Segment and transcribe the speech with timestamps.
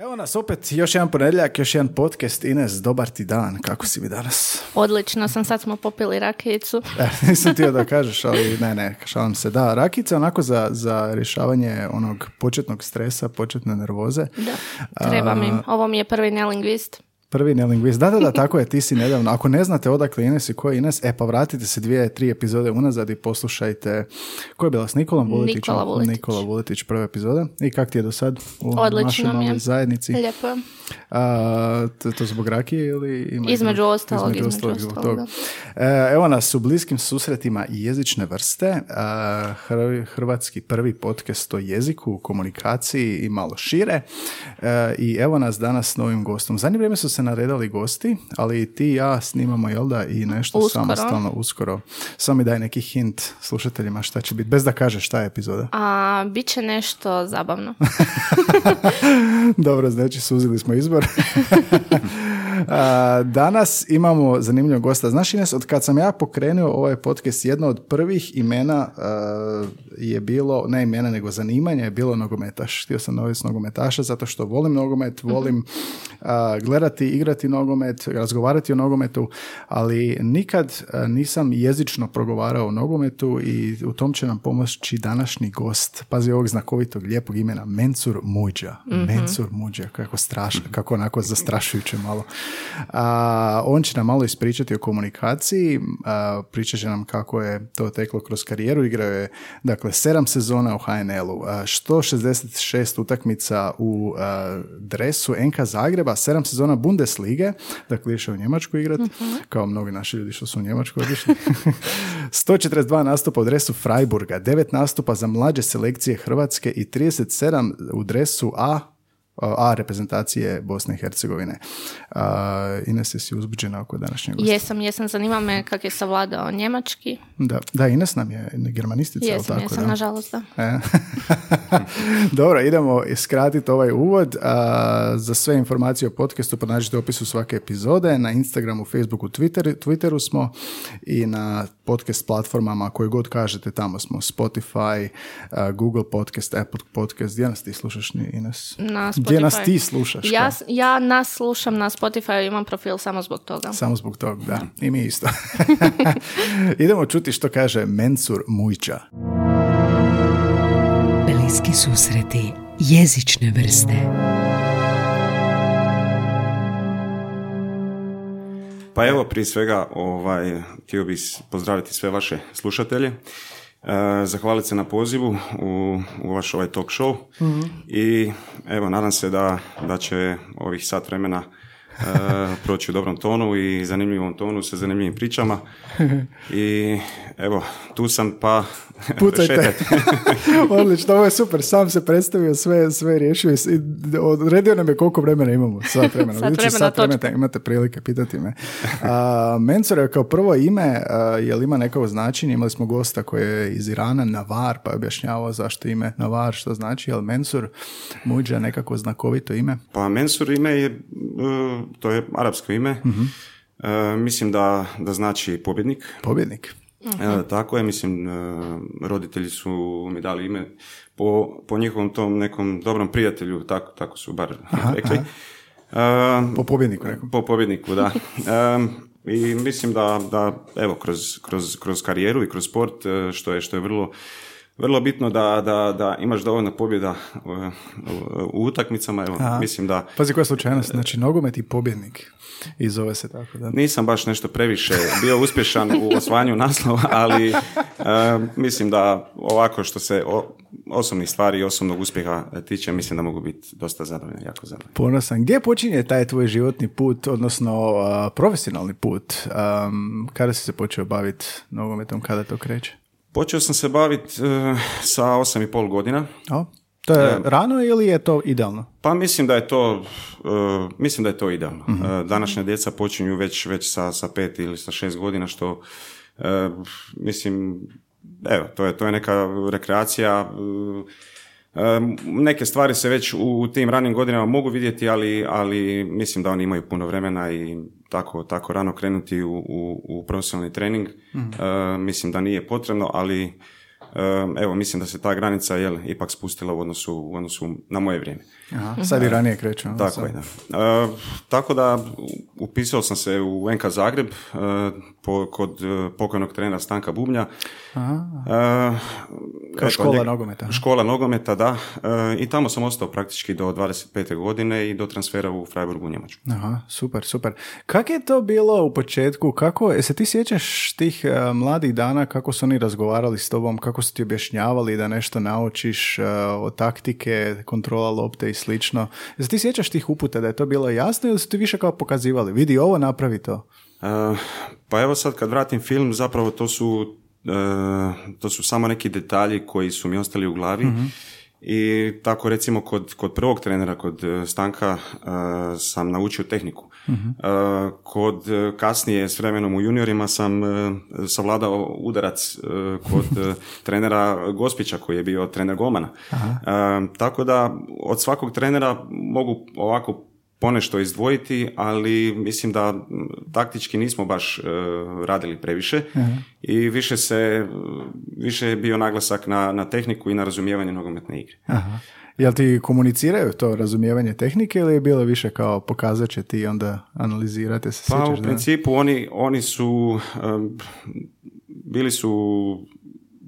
[0.00, 2.44] Evo nas opet, još jedan ponedjeljak, još jedan podcast.
[2.44, 4.62] Ines, dobar ti dan, kako si mi danas?
[4.74, 6.82] Odlično sam, sad smo popili rakijicu.
[6.98, 9.50] E, nisam htio da kažeš, ali ne, ne, šalim se.
[9.50, 14.26] Da, rakica onako za, za rješavanje onog početnog stresa, početne nervoze.
[14.36, 15.52] Da, treba mi.
[15.66, 17.02] Ovo mi je prvi nelingvist.
[17.30, 18.00] Prvi nelingvist.
[18.00, 19.30] Da, da, da, tako je, ti si nedavno.
[19.30, 22.30] Ako ne znate odakle Ines i ko je Ines, e pa vratite se dvije, tri
[22.30, 24.06] epizode unazad i poslušajte
[24.56, 25.56] ko je bila s Nikolom Vuletićem?
[25.56, 26.12] Nikola Vuletić.
[26.12, 27.46] Nikola Vuletić, prva epizoda.
[27.60, 30.12] I kak ti je do sad u Odlično našoj maloj zajednici?
[30.12, 30.56] Lijepo je.
[31.10, 35.26] A, to, to zbog rakije ili ima Između ostalog, između ostalog zbog ostalog, toga.
[35.76, 38.80] E, evo nas u bliskim susretima i jezične vrste.
[38.90, 44.00] A, hr- hrvatski prvi podcast o jeziku, komunikaciji i malo šire.
[44.62, 46.58] E, I evo nas danas s novim gostom.
[46.58, 50.58] Zadnje vrijeme su se naredali gosti, ali ti i ja snimamo, jel da, i nešto
[50.58, 50.84] Uskoro.
[50.84, 51.80] samostalno uskoro.
[52.16, 55.68] Samo mi daj neki hint slušateljima šta će biti, bez da kažeš šta je epizoda.
[55.72, 57.74] A, bit će nešto zabavno.
[59.56, 61.06] Dobro, znači suzili smo izbor.
[62.68, 65.10] A, Danas imamo zanimljivog gosta.
[65.10, 68.88] Znaš Ines, od kad sam ja pokrenuo ovaj podcast, jedno od prvih imena
[69.98, 72.84] je bilo, ne imena nego zanimanja, je bilo nogometaš.
[72.84, 75.64] Htio sam noviti nogometaša zato što volim nogomet, volim
[76.20, 79.28] a, gledati, igrati nogomet, razgovarati o nogometu,
[79.68, 86.04] ali nikad nisam jezično progovarao o nogometu i u tom će nam pomoći današnji gost.
[86.08, 88.76] Pazi ovog znakovitog, lijepog imena, Mensur Muđa.
[88.86, 92.24] Mensur Muđa, kako strašno, kako onako zastrašujuće malo.
[92.88, 97.90] A, on će nam malo ispričati o komunikaciji, a, pričat će nam kako je to
[97.90, 99.28] teklo kroz karijeru, igrao je
[99.62, 106.76] dakle sedam sezona u HNL-u, a, 166 utakmica u a, dresu NK Zagreba, sedam sezona
[106.76, 107.52] Bundeslige,
[107.88, 109.10] dakle išao u Njemačku igrati,
[109.48, 111.34] kao mnogi naši ljudi što su u Njemačku otišli.
[112.30, 118.52] 142 nastupa u dresu Freiburga, 9 nastupa za mlađe selekcije Hrvatske i 37 u dresu
[118.56, 118.97] A
[119.42, 121.58] A reprezentacije Bosne i Hercegovine.
[122.86, 124.52] Ines, jesi uzbuđena oko današnjeg gosta?
[124.52, 127.18] Jesam, jesam, zanima me kak je savladao njemački.
[127.38, 129.62] Da, da, Ines nam je germanistica, Jesam, tako?
[129.62, 129.86] jesam, da?
[129.86, 130.42] nažalost da.
[130.62, 130.78] E.
[132.40, 134.36] Dobro, idemo skratiti ovaj uvod.
[134.42, 138.18] A, za sve informacije o podcastu pronađite u opisu svake epizode.
[138.18, 140.52] Na Instagramu, Facebooku, Twitter, Twitteru smo
[141.02, 144.20] i na podcast platformama koje god kažete, tamo smo.
[144.20, 145.08] Spotify,
[145.50, 147.34] a, Google Podcast, Apple Podcast.
[147.34, 148.74] Gdje nas ti slušaš, ni- Ines?
[148.78, 149.64] Na Gdje nas Spotify.
[149.64, 150.24] ti slušaš?
[150.32, 153.72] Ja, ja nas slušam na Spotify, imam profil samo zbog toga.
[153.72, 154.60] Samo zbog toga, da.
[154.80, 155.28] I mi isto.
[156.78, 159.00] Idemo čuti što kaže Mensur Mujča.
[161.26, 164.37] Bliski susreti jezične vrste.
[168.98, 171.20] Pa evo, prije svega, ovaj, htio bih
[171.50, 173.14] pozdraviti sve vaše slušatelje, e,
[174.24, 177.16] zahvaliti se na pozivu u, u vaš ovaj talk show.
[177.88, 178.32] I
[178.68, 182.04] evo, nadam se da, da će ovih sat vremena e,
[182.64, 185.60] proći u dobrom tonu i zanimljivom tonu sa zanimljivim pričama.
[186.50, 186.98] I
[187.36, 187.64] evo,
[187.94, 188.64] tu sam pa
[189.18, 189.74] Pucajte.
[190.80, 191.62] Odlično, ovo je super.
[191.62, 193.50] Sam se predstavio, sve, sve riješio.
[193.50, 193.80] i
[194.18, 195.82] Odredio nam je koliko vremena imamo.
[195.82, 196.38] Sat vremena.
[196.38, 198.54] Sat Idući vremena, sat vremena imate prilike pitati me.
[199.02, 202.54] A, Mensur je kao prvo ime, a, je li ima neko značenje?
[202.54, 206.74] Imali smo gosta koji je iz Irana, Navar, pa je objašnjavao zašto ime Navar, što
[206.74, 207.10] znači.
[207.10, 207.68] Jel Mensur
[208.24, 209.78] muđa nekako znakovito ime?
[209.92, 210.98] Pa Mensur ime je, e,
[212.00, 213.02] to je arapsko ime,
[213.82, 216.04] E, mislim da, da znači pobjednik.
[216.22, 216.74] Pobjednik.
[217.20, 218.32] E, tako je, mislim, e,
[219.02, 219.70] roditelji su
[220.12, 220.70] mi dali ime
[221.16, 224.56] po, po njihovom tom nekom dobrom prijatelju, tako, tako su bar
[224.96, 225.16] rekli.
[225.16, 225.22] E,
[226.56, 227.30] Po pobjedniku nekom.
[227.30, 228.10] po pobjedniku, da.
[229.24, 232.94] I mislim da, da evo, kroz, kroz, kroz karijeru i kroz sport,
[233.32, 234.10] što je, što je vrlo,
[234.78, 237.38] vrlo bitno da, da, da imaš dovoljno pobjeda e,
[238.52, 239.58] u, utakmicama, evo, Aha.
[239.58, 242.32] mislim da Pazi koja slučajnost, znači nogomet i pobjednik.
[242.78, 243.70] I zove se tako, da.
[243.70, 247.54] nisam baš nešto previše bio uspješan u osvajanju naslova, ali e,
[248.56, 250.56] mislim da ovako što se o,
[250.90, 254.92] osobnih stvari i osobnog uspjeha tiče, mislim da mogu biti dosta zabavne, jako zabavne.
[254.94, 255.42] Ponosan.
[255.42, 259.34] Gdje počinje taj tvoj životni put, odnosno a, profesionalni put?
[259.54, 262.96] Am, kada si se počeo baviti nogometom, kada to kreće?
[263.38, 266.64] Počeo sam se baviti e, sa 8,5 godina, O,
[267.06, 268.84] to je rano ili je to idealno?
[269.00, 270.04] pa mislim da je to,
[270.44, 270.48] e,
[270.98, 271.84] mislim da je to idealno.
[271.88, 275.80] E, današnja djeca počinju već, već sa, sa pet ili sa šest godina, što
[277.16, 277.80] mislim,
[278.50, 280.50] evo, to je, to je neka rekreacija,
[282.24, 286.50] neke stvari se već u, u tim ranim godinama mogu vidjeti, ali, ali mislim da
[286.50, 287.76] oni imaju puno vremena i
[288.08, 291.08] tako, tako rano krenuti u, u, u profesionalni trening.
[291.08, 293.52] E, mislim da nije potrebno, ali
[294.58, 298.18] evo, mislim da se ta granica jel, ipak spustila u odnosu, u odnosu na moje
[298.18, 298.40] vrijeme.
[298.72, 299.88] Aha, sad i ranije kreću.
[299.88, 300.24] ono, Tako sad.
[300.24, 300.32] je,
[300.68, 300.78] da.
[300.78, 301.08] E,
[301.48, 302.04] tako da
[302.56, 304.30] upisao sam se u NK Zagreb e,
[305.22, 307.46] po, kod e, pokojnog trenera Stanka Bubnja.
[307.90, 307.98] E,
[308.48, 308.96] Kao
[309.78, 310.72] eto, škola njeg- nogometa.
[310.72, 311.76] Škola nogometa, da.
[311.96, 314.36] E, I tamo sam ostao praktički do 25.
[314.36, 316.42] godine i do transfera u Freiburgu u Njemačku.
[316.50, 317.52] Aha, super, super.
[317.86, 319.52] Kako je to bilo u početku?
[319.52, 323.78] Kako, je se ti sjećaš tih e, mladih dana, kako su oni razgovarali s tobom,
[323.78, 329.06] kako su ti objašnjavali da nešto naučiš e, od taktike, kontrola lopte i slično?
[329.38, 331.78] Je se ti sjećaš tih uputa da je to bilo jasno ili su ti više
[331.78, 332.52] kao pokazivali?
[332.52, 333.66] Vidi ovo, napravi to.
[334.02, 334.36] E,
[334.88, 339.66] pa evo sad kad vratim film, zapravo to su, e, to su samo neki detalji
[339.66, 340.86] koji su mi ostali u glavi.
[341.60, 345.18] I tako recimo kod, kod prvog trenera, kod e, Stanka, e,
[345.78, 346.90] sam naučio tehniku.
[347.08, 347.12] E,
[348.02, 350.90] kod e, kasnije s vremenom u juniorima sam e,
[351.28, 352.58] savladao udarac
[353.10, 353.54] kod
[353.86, 356.08] trenera Gospića koji je bio trener golmana.
[357.18, 360.27] Tako da od svakog trenera mogu ovako
[360.58, 363.06] ponešto izdvojiti, ali mislim da
[363.52, 364.62] taktički nismo baš e,
[365.26, 366.02] radili previše
[366.62, 367.66] i više se
[368.36, 371.56] više je bio naglasak na, na tehniku i na razumijevanje nogometne igre.
[371.66, 371.98] Aha.
[372.38, 377.06] Jel ti komuniciraju to razumijevanje tehnike ili je bilo više kao pokazat će ti onda
[377.12, 378.04] analizirate se?
[378.08, 378.48] Pa sjećaš u da?
[378.48, 380.78] principu oni, oni su em,
[381.84, 382.30] bili su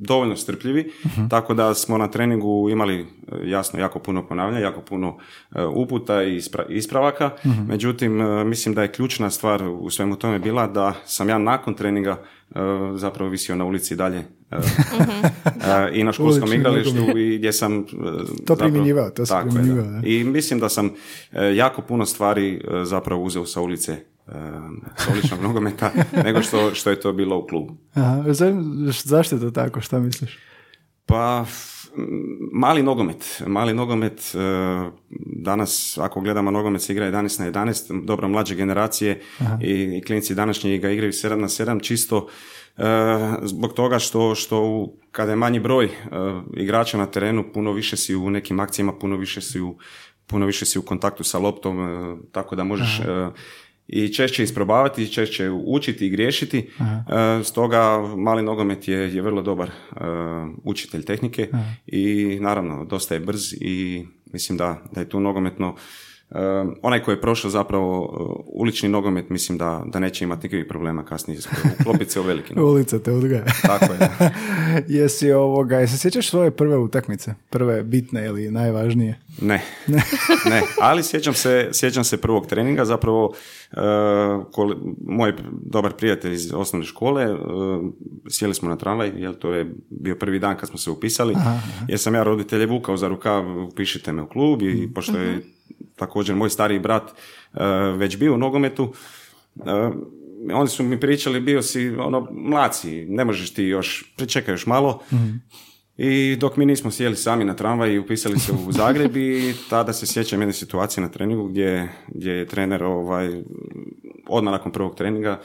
[0.01, 0.91] dovoljno strpljivi,
[1.31, 3.05] tako da smo na treningu imali e,
[3.45, 5.17] jasno jako puno ponavljanja, jako puno
[5.55, 7.31] e, uputa i ispra- ispravaka,
[7.69, 11.75] međutim e, mislim da je ključna stvar u svemu tome bila da sam ja nakon
[11.75, 12.23] treninga
[12.95, 14.25] zapravo visio na ulici dalje e,
[15.93, 17.85] i na školskom Ulični igralištu i gdje sam
[18.47, 20.01] zapravo- primjenjivao, to je, primjenjivao.
[20.05, 20.91] I mislim da sam
[21.55, 23.97] jako puno stvari zapravo uzeo sa ulice
[24.31, 24.35] e,
[24.97, 27.77] sa uličnog nogometa nego što, što je to bilo u klubu.
[27.95, 28.63] Aha, za-
[28.95, 30.39] zašto je to tako, šta misliš?
[31.07, 31.45] Pa,
[32.53, 33.43] mali nogomet.
[33.47, 34.39] Mali nogomet, e,
[35.37, 39.21] danas, ako gledamo nogomet, se igra 11 na 11, dobro, mlađe generacije
[39.61, 42.27] i, i klinici današnji ga igraju 7 na 7, čisto
[42.77, 42.83] e,
[43.43, 45.91] zbog toga što, što u- kada je manji broj e,
[46.55, 49.79] igrača na terenu, puno više si u nekim akcijama, puno više si u,
[50.27, 51.77] puno više si u kontaktu sa loptom,
[52.33, 53.01] tako da možeš
[53.93, 56.59] i češće isprobavati, češće učiti i griješiti.
[56.59, 59.73] E, stoga mali nogomet je, je vrlo dobar e,
[60.65, 61.49] učitelj tehnike
[61.87, 65.77] i naravno dosta je brz i mislim da, da je tu nogometno
[66.31, 66.39] e,
[66.83, 71.05] onaj koji je prošao zapravo e, ulični nogomet mislim da, da neće imati nikakvih problema
[71.05, 71.41] kasnije
[71.81, 72.75] uklopiti se u veliki nogomet.
[72.75, 73.45] Ulica te odgaja.
[73.63, 74.11] Tako je.
[74.99, 77.35] jesi ovoga, jesi sjećaš svoje prve utakmice?
[77.51, 79.21] Prve bitne ili najvažnije?
[79.41, 79.63] Ne,
[80.51, 83.33] ne, ali sjećam se, sjećam se prvog treninga, zapravo
[83.73, 83.77] e,
[84.53, 85.35] kole- moj
[85.97, 87.37] prijatelj prijatelj iz osnovne škole, e,
[88.29, 91.35] sjeli smo na tramvaj, jer to je bio prvi dan kad smo se upisali,
[91.89, 95.41] jer sam ja roditelje vukao za rukav, upišite me u klub i pošto je
[96.01, 97.65] također moj stariji brat e,
[97.97, 98.93] već bio u nogometu,
[99.67, 99.91] e,
[100.55, 104.67] oni su mi pričali, bio si ono, mlad si, ne možeš ti još, pričekaj još
[104.67, 105.03] malo.
[106.03, 109.93] I dok mi nismo sjeli sami na tramvaj i upisali se u Zagreb i tada
[109.93, 113.43] se sjećam jedne situacije na treningu gdje, gdje je trener ovaj,
[114.29, 115.41] odmah nakon prvog treninga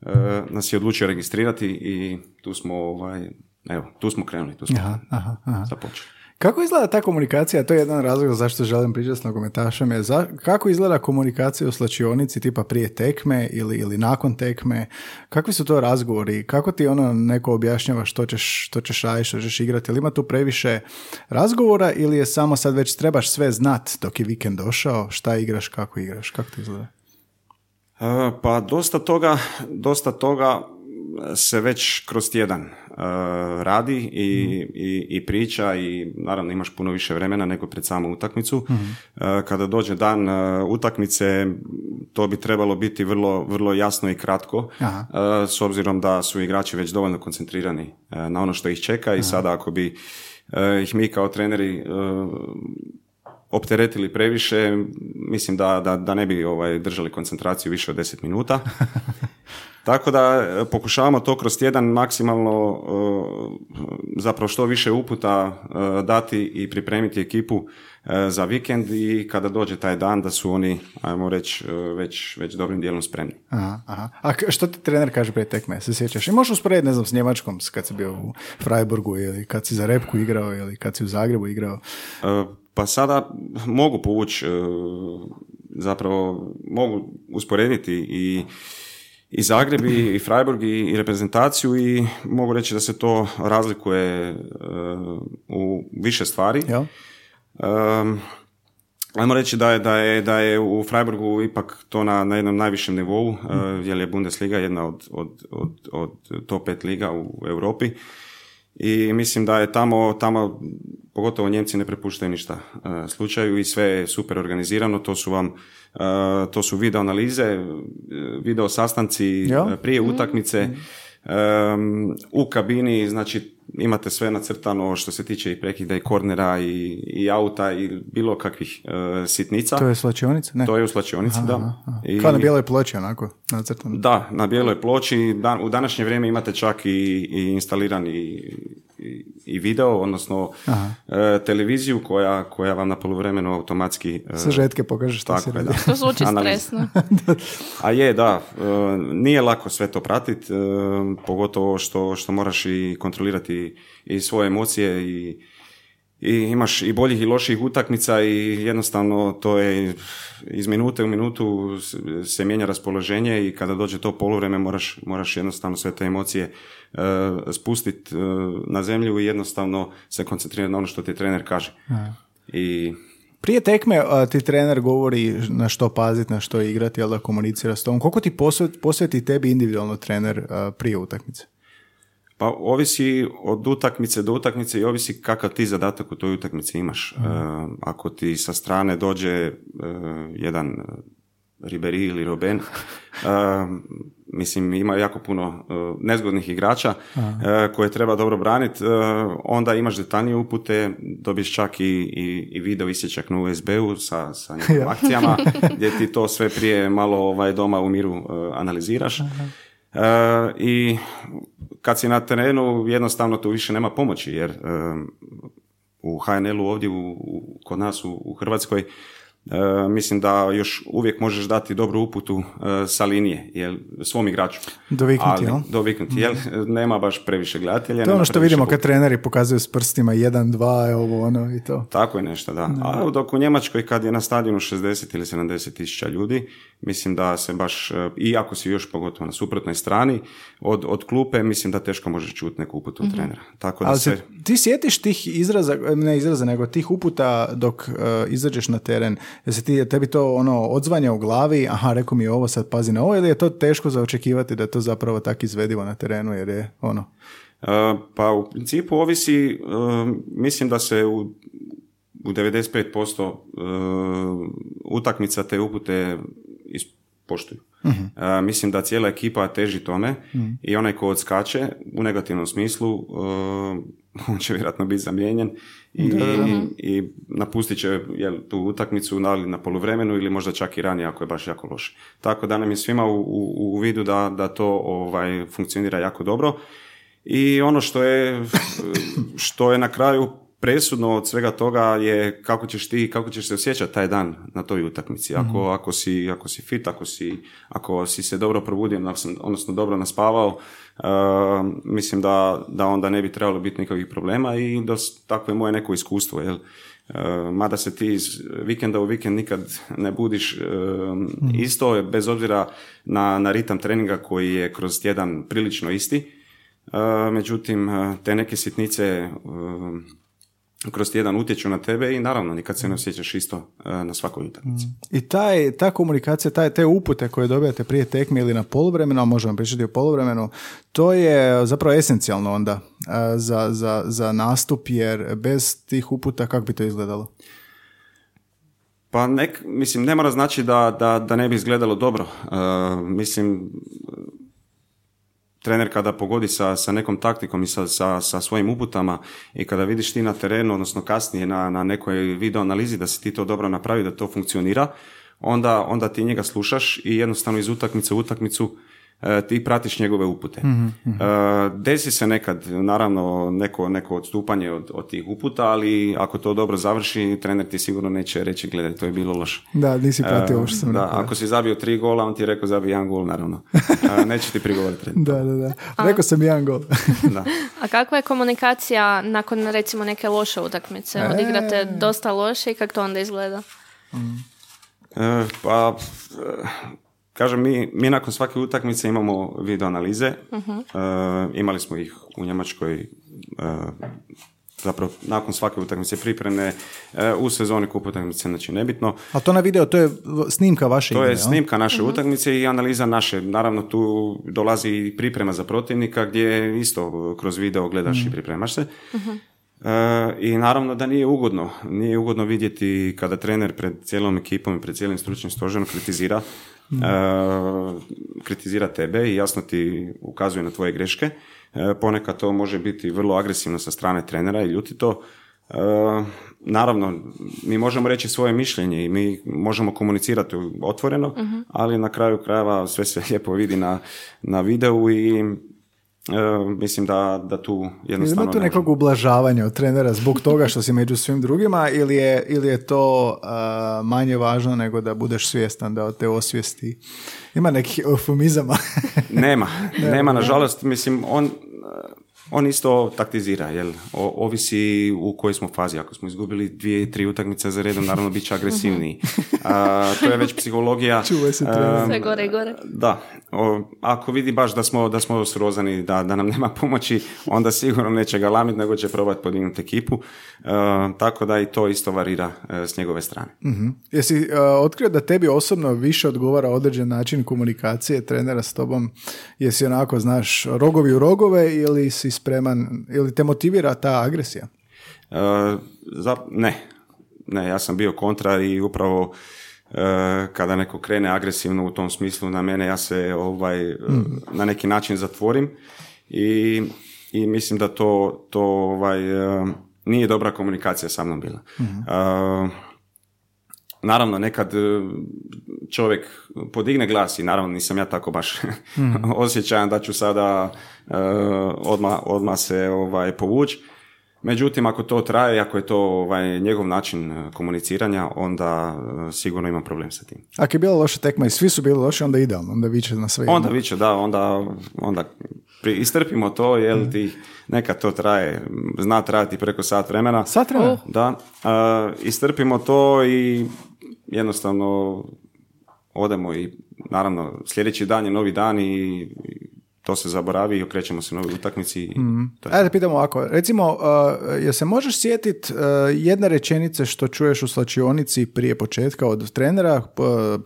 [0.00, 0.10] e,
[0.50, 3.30] nas je odlučio registrirati i tu smo ovaj,
[3.70, 5.64] evo, tu smo krenuli, tu smo Aha, aha, aha.
[5.64, 6.19] započeli.
[6.42, 7.62] Kako izgleda ta komunikacija?
[7.62, 10.02] To je jedan razlog zašto želim pričati s nogometašem.
[10.02, 14.86] Za, kako izgleda komunikacija u slačionici tipa prije tekme ili, ili nakon tekme?
[15.28, 16.46] Kakvi su to razgovori?
[16.46, 19.90] Kako ti ono neko objašnjava što ćeš, što ćeš raditi, što ćeš igrati?
[19.90, 20.80] Ili ima tu previše
[21.28, 25.10] razgovora ili je samo sad već trebaš sve znat dok je vikend došao?
[25.10, 26.30] Šta igraš, kako igraš?
[26.30, 26.86] Kako to izgleda?
[28.00, 30.62] E, Pa dosta toga, dosta toga
[31.34, 32.70] se već kroz tjedan e,
[33.62, 34.30] radi i,
[34.74, 38.66] i, i priča i naravno imaš puno više vremena nego pred samu utakmicu.
[39.16, 41.46] E, Kada dođe dan e, utakmice,
[42.12, 44.68] to bi trebalo biti vrlo, vrlo jasno i kratko,
[45.48, 49.52] s obzirom da su igrači već dovoljno koncentrirani na ono što ih čeka i sada
[49.52, 49.96] ako bi
[50.82, 51.84] ih mi kao treneri
[53.50, 54.76] opteretili previše,
[55.14, 58.60] mislim da, da, da ne bi ovaj, držali koncentraciju više od 10 minuta.
[59.90, 62.90] Tako da e, pokušavamo to kroz tjedan maksimalno e,
[64.16, 67.66] zapravo što više uputa e, dati i pripremiti ekipu
[68.28, 71.64] za vikend i kada dođe taj dan da su oni, ajmo reći,
[71.96, 73.34] već, već dobrim dijelom spremni.
[73.48, 74.08] Aha, aha.
[74.22, 75.80] A što ti trener kaže prije tekme?
[75.80, 76.28] Se sjećaš?
[76.28, 79.74] I možeš usporediti, ne znam, s Njemačkom, kad si bio u Freiburgu ili kad si
[79.74, 81.78] za Repku igrao ili kad si u Zagrebu igrao.
[82.74, 83.30] Pa sada
[83.66, 84.46] mogu povući,
[85.76, 88.44] zapravo mogu usporediti i
[89.30, 94.30] i Zagreb i, i Freiburg i, i reprezentaciju i mogu reći da se to razlikuje
[94.30, 94.34] e,
[95.48, 96.62] u više stvari.
[96.68, 96.84] Jel?
[97.58, 98.20] Um,
[99.14, 102.56] Ajmo reći da je, da je, da je u Freiburgu ipak to na, na jednom
[102.56, 103.36] najvišem nivou, uh,
[103.84, 107.90] jer je Bundesliga jedna od, od, od, od top 5 liga u Europi
[108.82, 110.60] i mislim da je tamo, tamo
[111.14, 115.46] pogotovo Njemci ne prepuštaju ništa uh, slučaju i sve je super organizirano, to su vam
[115.46, 115.52] uh,
[116.50, 117.84] to su video analize, uh,
[118.44, 119.76] video sastanci Ja.
[119.82, 120.68] prije utakmice,
[121.24, 121.32] um,
[122.32, 126.64] u kabini, znači imate sve nacrtano što se tiče i prekida i kornera i,
[127.06, 128.90] i auta i bilo kakvih uh,
[129.28, 129.76] sitnica.
[129.76, 130.52] To je slačionica?
[130.54, 130.66] Ne.
[130.66, 131.54] To je u slačionici, da.
[131.56, 132.02] Aha.
[132.04, 133.96] I- Kao na bijeloj ploči, onako, nacrtano.
[133.96, 135.34] Da, na bijeloj ploči.
[135.34, 136.90] Dan, u današnje vrijeme imate čak i,
[137.30, 138.54] i instalirani i,
[139.44, 144.22] i video, odnosno e, televiziju koja, koja vam na poluvremenu automatski...
[144.30, 145.78] e, Sažetke pokaže šta si tako je, radio.
[145.78, 145.92] da.
[145.92, 146.88] To zvuči stresno.
[147.84, 148.62] A je, da, e,
[149.12, 150.46] nije lako sve to pratiti,
[151.26, 155.40] pogotovo što, što moraš i kontrolirati i svoje emocije i,
[156.20, 159.94] i imaš i boljih i loših utakmica i jednostavno to je
[160.50, 161.78] iz minute u minutu
[162.24, 166.52] se mijenja raspoloženje i kada dođe to poluvreme moraš, moraš jednostavno sve te emocije
[167.52, 168.14] spustiti
[168.66, 171.74] na zemlju i jednostavno se koncentrirati na ono što ti trener kaže.
[172.52, 172.94] I
[173.40, 177.76] Prije tekme a, ti trener govori na što paziti, na što igrati, jel da komunicira
[177.76, 178.00] s tom.
[178.00, 181.44] Koliko ti posvet- posveti tebi individualno trener a, prije utakmice?
[182.40, 187.12] Pa ovisi od utakmice do utakmice i ovisi kakav ti zadatak u toj utakmici imaš.
[187.12, 187.16] E,
[187.82, 189.52] ako ti sa strane dođe e,
[190.34, 190.76] jedan
[191.62, 192.62] Ribéry ili Robben, e,
[194.26, 195.64] mislim ima jako puno
[196.00, 196.94] nezgodnih igrača
[197.74, 198.84] koje treba dobro braniti,
[199.44, 204.54] onda imaš detaljnije upute, dobiješ čak i, i, i video isječak na USB-u sa, sa
[204.56, 205.36] njihovim akcijama,
[205.76, 208.22] gdje ti to sve prije malo ovaj, doma u miru
[208.54, 209.20] analiziraš.
[209.94, 210.00] E,
[210.58, 210.98] I
[211.82, 214.54] kad si na terenu, jednostavno tu više nema pomoći, jer e,
[216.02, 218.84] u HNL-u ovdje u, u- kod nas u, u Hrvatskoj
[219.46, 222.42] e, mislim da još uvijek možeš dati dobru uputu
[222.82, 224.60] e, sa linije jel, svom igraču.
[224.90, 225.56] Doviknuti, jel?
[225.68, 226.34] Doviknuti, jel?
[226.78, 228.04] Nema baš previše gledatelja.
[228.04, 231.64] To je ono što vidimo kad treneri pokazuju s prstima 1, 2, ovo, ono i
[231.64, 231.86] to.
[231.90, 232.70] Tako je nešto, da.
[232.82, 236.48] A dok u Njemačkoj kad je na stadionu 60 ili 70 tisuća ljudi,
[236.80, 240.20] mislim da se baš, e, i ako si još pogotovo na suprotnoj strani,
[240.60, 243.40] od, od klupe, mislim da teško možeš čuti neku uputu od trenera.
[243.58, 244.18] Tako da Ali se...
[244.44, 247.92] ti sjetiš tih izraza, ne izraza, nego tih uputa dok e,
[248.28, 249.16] izađeš na teren?
[249.46, 252.68] Jel se ti, tebi to ono odzvanja u glavi, aha, rekao mi je ovo, sad
[252.68, 255.84] pazi na ovo, ili je to teško za očekivati da je to zapravo tako izvedivo
[255.84, 257.00] na terenu, jer je ono...
[257.00, 261.20] Uh, Pa u principu ovisi, uh, mislim da se u,
[262.24, 264.50] u 95% uh,
[264.84, 266.18] utakmica te upute
[266.64, 267.60] ispoštuju.
[267.84, 267.92] Uh,
[268.42, 270.14] mislim da cijela ekipa teži tome
[270.62, 273.06] i onaj ko odskače u negativnom smislu,
[274.28, 275.50] on će vjerojatno biti zamijenjen
[275.94, 276.10] i,
[276.78, 281.24] i napustit će jel, tu utakmicu na, na poluvremenu ili možda čak i ranije ako
[281.24, 281.96] je baš jako loše.
[282.20, 286.24] Tako da nam je svima u, u, u vidu da, da to ovaj, funkcionira jako
[286.24, 286.56] dobro.
[287.24, 288.44] I ono što je,
[289.36, 290.28] što je na kraju
[290.60, 294.62] presudno od svega toga je kako ćeš ti, kako ćeš se osjećati taj dan na
[294.62, 295.34] toj utakmici.
[295.34, 299.96] Ako, ako, si, ako si fit, ako si, ako si se dobro probudio, odnosno- dobro
[299.96, 305.50] naspavao, uh, mislim da, da onda ne bi trebalo biti nikakvih problema i dos, takvo
[305.50, 306.40] je moje neko iskustvo.
[306.40, 306.56] Jel?
[307.08, 308.22] Uh, mada se ti iz
[308.62, 310.62] vikenda u vikend nikad ne budiš uh,
[311.54, 312.68] isto, bez obzira
[313.04, 316.32] na, na ritam treninga koji je kroz tjedan prilično isti.
[316.86, 317.90] Uh, međutim,
[318.24, 320.00] te neke sitnice uh,
[320.90, 324.46] kroz tjedan utječu na tebe i naravno nikad se ne osjećaš isto uh, na svakoj
[324.46, 324.86] utakmici.
[325.10, 329.24] I taj, ta komunikacija, taj, te upute koje dobijate prije tekme ili na poluvremenu, a
[329.24, 330.48] možemo pričati o poluvremenu,
[330.92, 336.66] to je zapravo esencijalno onda a, za, za, za nastup, jer bez tih uputa kako
[336.66, 337.32] bi to izgledalo?
[339.10, 342.24] Pa nek, mislim, ne mora znači da, da, da ne bi izgledalo dobro.
[342.24, 343.70] Uh, mislim,
[345.62, 349.18] trener kada pogodi sa, sa nekom taktikom i sa, sa, sa svojim uputama
[349.54, 353.22] i kada vidiš ti na terenu, odnosno kasnije na, na nekoj video analizi da si
[353.22, 354.92] ti to dobro napravi, da to funkcionira,
[355.40, 358.76] onda, onda ti njega slušaš i jednostavno iz utakmice u utakmicu
[359.48, 360.60] ti pratiš njegove upute.
[360.60, 361.10] E,
[361.74, 366.76] desi se nekad, naravno, neko, neko odstupanje od, od tih uputa, ali ako to dobro
[366.76, 369.62] završi, trener ti sigurno neće reći, gledaj, to je bilo loše.
[369.72, 372.42] Da, nisi pratio E, ovo što sam da, ako si zabio tri gola, on ti
[372.42, 373.62] je rekao zabio jedan gol, naravno.
[374.20, 375.10] E, neće ti prigovoriti.
[375.30, 375.72] Da, da, da.
[376.04, 376.80] Rekao sam jedan gol.
[377.34, 377.44] Da.
[377.80, 381.18] A kakva je komunikacija nakon recimo neke loše utakmice?
[381.18, 381.28] E.
[381.28, 383.62] Odigrate dosta loše i kako to onda izgleda?
[385.16, 387.00] E, pa, e,
[387.40, 390.32] kažem, mi, mi nakon svake utakmice imamo video analize.
[391.54, 393.06] imali smo ih u Njemačkoj
[394.82, 396.72] zapravo nakon svake utakmice pripreme
[397.38, 399.16] u sezoni kup utakmice, znači nebitno.
[399.32, 400.08] A to na video, to je
[400.50, 403.42] snimka vaše To je snimka naše utakmice i analiza naše.
[403.42, 408.86] Naravno tu dolazi i priprema za protivnika gdje isto kroz video gledaš i pripremaš se.
[409.84, 411.70] E, I naravno da nije ugodno.
[411.90, 416.40] Nije ugodno vidjeti kada trener pred cijelom ekipom i pred cijelim stručnim stožerom kritizira.
[418.44, 421.30] Kritizira tebe i jasno ti ukazuje na tvoje greške.
[421.74, 425.22] E, ponekad to može biti vrlo agresivno sa strane trenera i ljuti to.
[426.60, 427.12] naravno,
[427.62, 431.60] mi možemo reći svoje mišljenje i mi možemo komunicirati otvoreno, mhm.
[431.68, 433.98] ali na kraju krajeva sve se lijepo vidi na,
[434.42, 435.44] na videu i
[436.28, 436.32] E,
[436.78, 438.42] mislim da, da tu jednostavno...
[438.42, 442.46] Ima tu nekog ublažavanja od trenera zbog toga što si među svim drugima ili je,
[442.48, 443.36] ili je to
[444.04, 446.98] manje važno nego da budeš svjestan da te osvijesti?
[447.54, 448.76] Ima nekih eufemizama?
[449.30, 449.66] nema,
[450.12, 450.82] nema, nažalost.
[450.82, 451.50] Mislim, on
[452.50, 453.92] on isto taktizira, jel?
[454.12, 455.98] O, ovisi u kojoj smo fazi.
[455.98, 459.20] Ako smo izgubili dvije, tri utakmice za redom, naravno bit će agresivniji.
[459.64, 461.22] A, to je već psihologija.
[461.22, 461.64] Čuvaj se
[462.06, 462.74] Sve gore i gore.
[462.84, 463.22] Da.
[464.00, 468.10] ako vidi baš da smo, da smo srozani, da, da nam nema pomoći, onda sigurno
[468.10, 470.18] neće ga lamiti, nego će probati podignuti ekipu.
[471.18, 473.48] tako da i to isto varira e, s njegove strane.
[473.64, 473.70] uh
[474.10, 474.44] Jesi uh,
[474.84, 479.10] otkrio da tebi osobno više odgovara određen način komunikacije trenera s tobom?
[479.58, 484.66] Jesi onako, znaš, rogovi u rogove ili si spreman, ili te motivira ta agresija?
[485.30, 485.80] Uh,
[486.12, 486.74] za, ne,
[487.46, 489.96] ne, ja sam bio kontra i upravo uh,
[490.52, 494.42] kada neko krene agresivno u tom smislu na mene, ja se ovaj, mm.
[494.52, 495.70] na neki način zatvorim
[496.28, 496.82] i,
[497.32, 499.20] i mislim da to, to ovaj,
[500.04, 501.60] nije dobra komunikacija sa mnom bila.
[501.78, 501.84] Mm.
[504.02, 504.72] Naravno, nekad
[505.90, 506.26] čovjek
[506.72, 508.62] podigne glas i naravno nisam ja tako baš
[508.96, 509.32] mm.
[509.36, 510.72] osjećajan da ću sada
[511.06, 511.14] uh,
[511.78, 513.82] odmah, odmah se ovaj, povući.
[514.42, 518.96] Međutim, ako to traje, ako je to ovaj, njegov način e, komuniciranja, onda
[519.32, 520.38] sigurno imam problem sa tim.
[520.56, 523.28] Ako je bila loša tekma i svi su bili loši, onda idealno, onda viće na
[523.28, 523.46] sve.
[523.48, 524.66] Onda viće, da, onda,
[524.98, 525.24] onda
[525.84, 527.10] istrpimo to, jel mm.
[527.10, 527.32] ti
[527.68, 528.62] nekad to traje,
[528.98, 530.46] zna trajati preko sat vremena.
[530.46, 530.98] Sat vremena?
[531.06, 533.66] Da, uh, istrpimo to i
[534.30, 535.24] jednostavno
[536.14, 536.72] odemo i
[537.10, 539.28] naravno sljedeći dan je novi dan i
[540.02, 542.06] to se zaboravi i okrećemo se novoj utakmici.
[542.06, 542.56] Mm.
[542.70, 543.44] Ajde, pitamo ovako.
[543.44, 545.80] Recimo, uh, jel se možeš sjetiti uh,
[546.14, 550.02] jedne rečenice što čuješ u slačionici prije početka od trenera,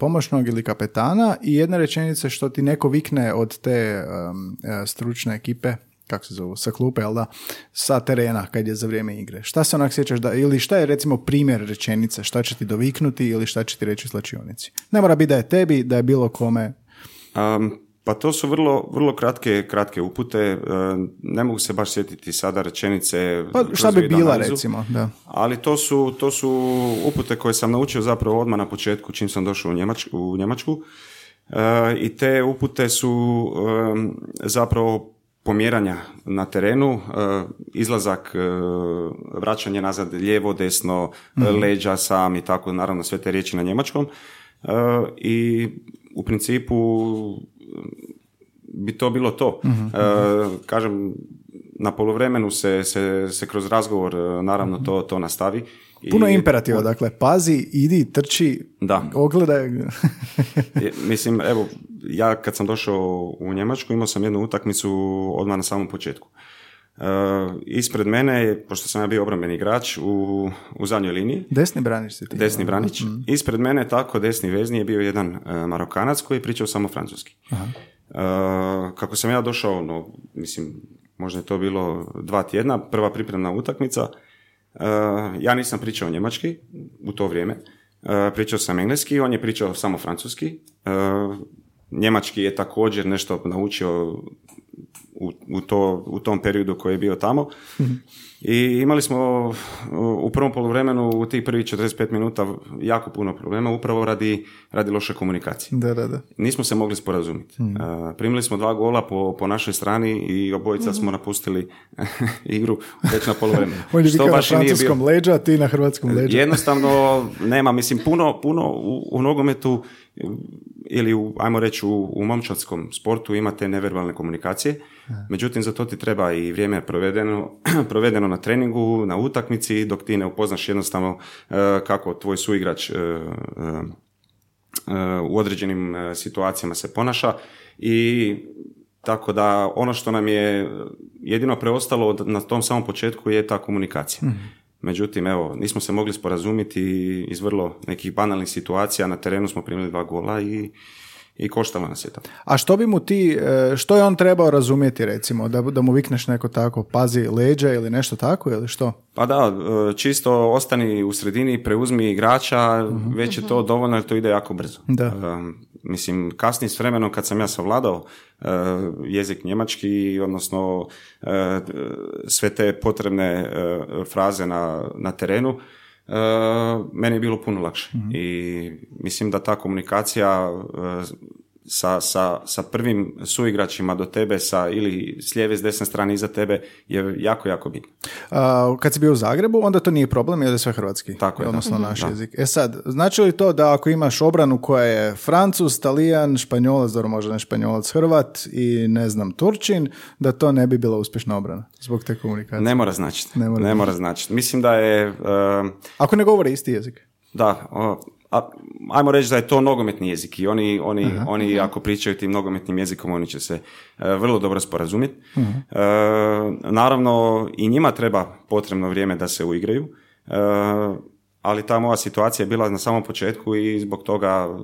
[0.00, 5.34] pomoćnog ili kapetana i jedne rečenice što ti neko vikne od te um, uh, stručne
[5.34, 5.74] ekipe
[6.14, 7.26] kako se zovu, sa klupe, jel da,
[7.72, 9.42] sa terena kad je za vrijeme igre.
[9.42, 13.28] Šta se onak sjećaš da, ili šta je recimo primjer rečenice, šta će ti doviknuti
[13.28, 14.72] ili šta će ti reći u slačionici?
[14.90, 16.72] Ne mora biti da je tebi, da je bilo kome.
[17.36, 20.58] Um, pa to su vrlo, vrlo kratke, kratke upute,
[21.22, 23.44] ne mogu se baš sjetiti sada rečenice.
[23.52, 25.08] Pa šta bi bila recimo, da.
[25.24, 26.50] Ali to su, to su
[27.04, 30.82] upute koje sam naučio zapravo odmah na početku čim sam došao u, Njemačku, u Njemačku.
[31.98, 33.12] I te upute su
[34.44, 35.13] zapravo
[35.44, 37.42] pomjeranja na terenu, e,
[37.74, 38.38] izlazak, e,
[39.40, 44.06] vraćanje nazad lijevo, desno, mm leđa, sam i tako, naravno sve te riječi na njemačkom.
[45.16, 45.68] I
[46.14, 46.76] u principu
[48.62, 49.60] bi to bilo to.
[49.64, 49.90] mm
[50.66, 51.14] Kažem,
[51.78, 55.64] na polovremenu se, se, se kroz razgovor naravno to, to nastavi
[56.10, 59.04] Puno imperativa, dakle, pazi, idi, trči, da.
[59.14, 59.70] ogledaj.
[61.08, 61.66] Mislim, evo,
[62.08, 64.90] ja kad sam došao u Njemačku imao sam jednu utakmicu
[65.36, 66.28] odmah na samom početku.
[66.96, 67.04] Uh,
[67.66, 71.44] ispred mene, pošto sam ja bio obrambeni igrač u, u zadnjoj liniji.
[71.50, 72.36] Desni branić si ti.
[72.36, 73.00] Desni branić.
[73.00, 76.88] mm Ispred mene tako desni vezni je bio jedan uh, Marokanac koji je pričao samo
[76.88, 77.36] francuski.
[77.50, 77.64] Aha.
[77.64, 80.74] Uh, kako sam ja došao, no, mislim,
[81.18, 84.08] možda je to bilo dva tjedna, prva pripremna utakmica,
[84.74, 86.56] Eh, ja nisam pričao njemački
[87.00, 87.56] u to vrijeme,
[88.34, 90.58] pričao sam engleski, on je pričao samo francuski.
[91.90, 94.16] Njemački je također nešto naučio
[95.14, 97.48] u, u, to, u tom periodu koji je bio tamo.
[97.80, 97.92] Mhm.
[98.40, 99.52] I imali smo
[100.20, 102.46] u prvom poluvremenu u tih prvih 45 minuta
[102.80, 105.78] jako puno problema upravo radi, radi loše komunikacije.
[105.78, 106.20] Da, da, da.
[106.36, 107.62] Nismo se mogli sporazumiti.
[107.62, 107.74] Mm.
[108.18, 110.94] primili smo dva gola po, po našoj strani i obojica mm.
[110.94, 111.68] smo napustili
[112.44, 112.78] igru
[113.12, 113.82] već na poluvremenu.
[113.92, 115.06] On je Što baš na francuskom bio...
[115.06, 116.38] leđa, a ti na hrvatskom leđa.
[116.38, 119.82] Jednostavno nema, mislim, puno, puno u, u nogometu
[120.86, 124.80] ili u, ajmo reći u, u momčadskom sportu imate neverbalne komunikacije,
[125.28, 127.50] međutim za to ti treba i vrijeme provedeno,
[127.90, 131.18] provedeno na treningu, na utakmici, dok ti ne upoznaš jednostavno
[131.50, 131.54] e,
[131.86, 132.98] kako tvoj suigrač e, e,
[135.28, 137.32] u određenim situacijama se ponaša.
[137.78, 138.36] I
[139.00, 140.70] tako da ono što nam je
[141.20, 144.30] jedino preostalo na tom samom početku je ta komunikacija.
[144.84, 146.82] Međutim, evo, nismo se mogli sporazumiti
[147.28, 150.70] iz vrlo nekih banalnih situacija, na terenu smo primili dva gola i
[151.36, 152.20] i koštalo nas je to.
[152.44, 155.92] A što bi mu ti, e, što je on trebao razumjeti recimo, da, da mu
[155.92, 158.92] vikneš neko tako, pazi leđa ili nešto tako ili što?
[159.14, 159.52] Pa da,
[159.90, 164.54] e, čisto ostani u sredini, preuzmi igrača, već je to dovoljno jer to ide jako
[164.54, 164.80] brzo.
[164.86, 165.42] Da.
[165.84, 168.04] Mislim, kasnije s vremenom kad sam ja savladao
[169.04, 170.88] jezik njemački, odnosno
[172.28, 173.50] sve te potrebne
[174.12, 175.58] fraze na, na terenu,
[176.92, 177.90] meni je bilo puno lakše.
[178.12, 178.70] I
[179.00, 180.62] mislim da ta komunikacija
[181.66, 186.28] sa, sa, sa prvim suigračima do tebe, sa ili s lijeve, s desne strane iza
[186.28, 187.92] tebe je jako, jako bitno.
[188.30, 191.18] A, kad si bio u Zagrebu, onda to nije problem jer je sve hrvatski.
[191.18, 191.48] Tako je, da.
[191.48, 192.30] Odnosno naš jezik.
[192.38, 197.08] E sad, znači li to da ako imaš obranu koja je Francus, Talijan, Španjolac, dobro
[197.08, 201.64] možda ne Španjolac, Hrvat i ne znam Turčin, da to ne bi bila uspješna obrana
[201.80, 202.60] zbog te komunikacije?
[202.60, 203.38] Ne mora značiti.
[203.38, 204.34] Ne mora Ne mora značiti.
[204.34, 205.08] Mislim da je...
[205.08, 205.16] uh,
[205.98, 207.00] Ako ne govore isti jezik.
[207.32, 208.00] Da, o,
[208.34, 208.50] a,
[208.90, 212.78] ajmo reći da je to nogometni jezik i oni, oni, oni ako pričaju tim nogometnim
[212.78, 215.14] jezikom, oni će se e, vrlo dobro sporazumjeti.
[215.34, 215.78] E,
[216.70, 219.88] naravno, i njima treba potrebno vrijeme da se uigraju,
[220.26, 220.30] e,
[221.44, 224.58] ali ta moja situacija je bila na samom početku i zbog toga,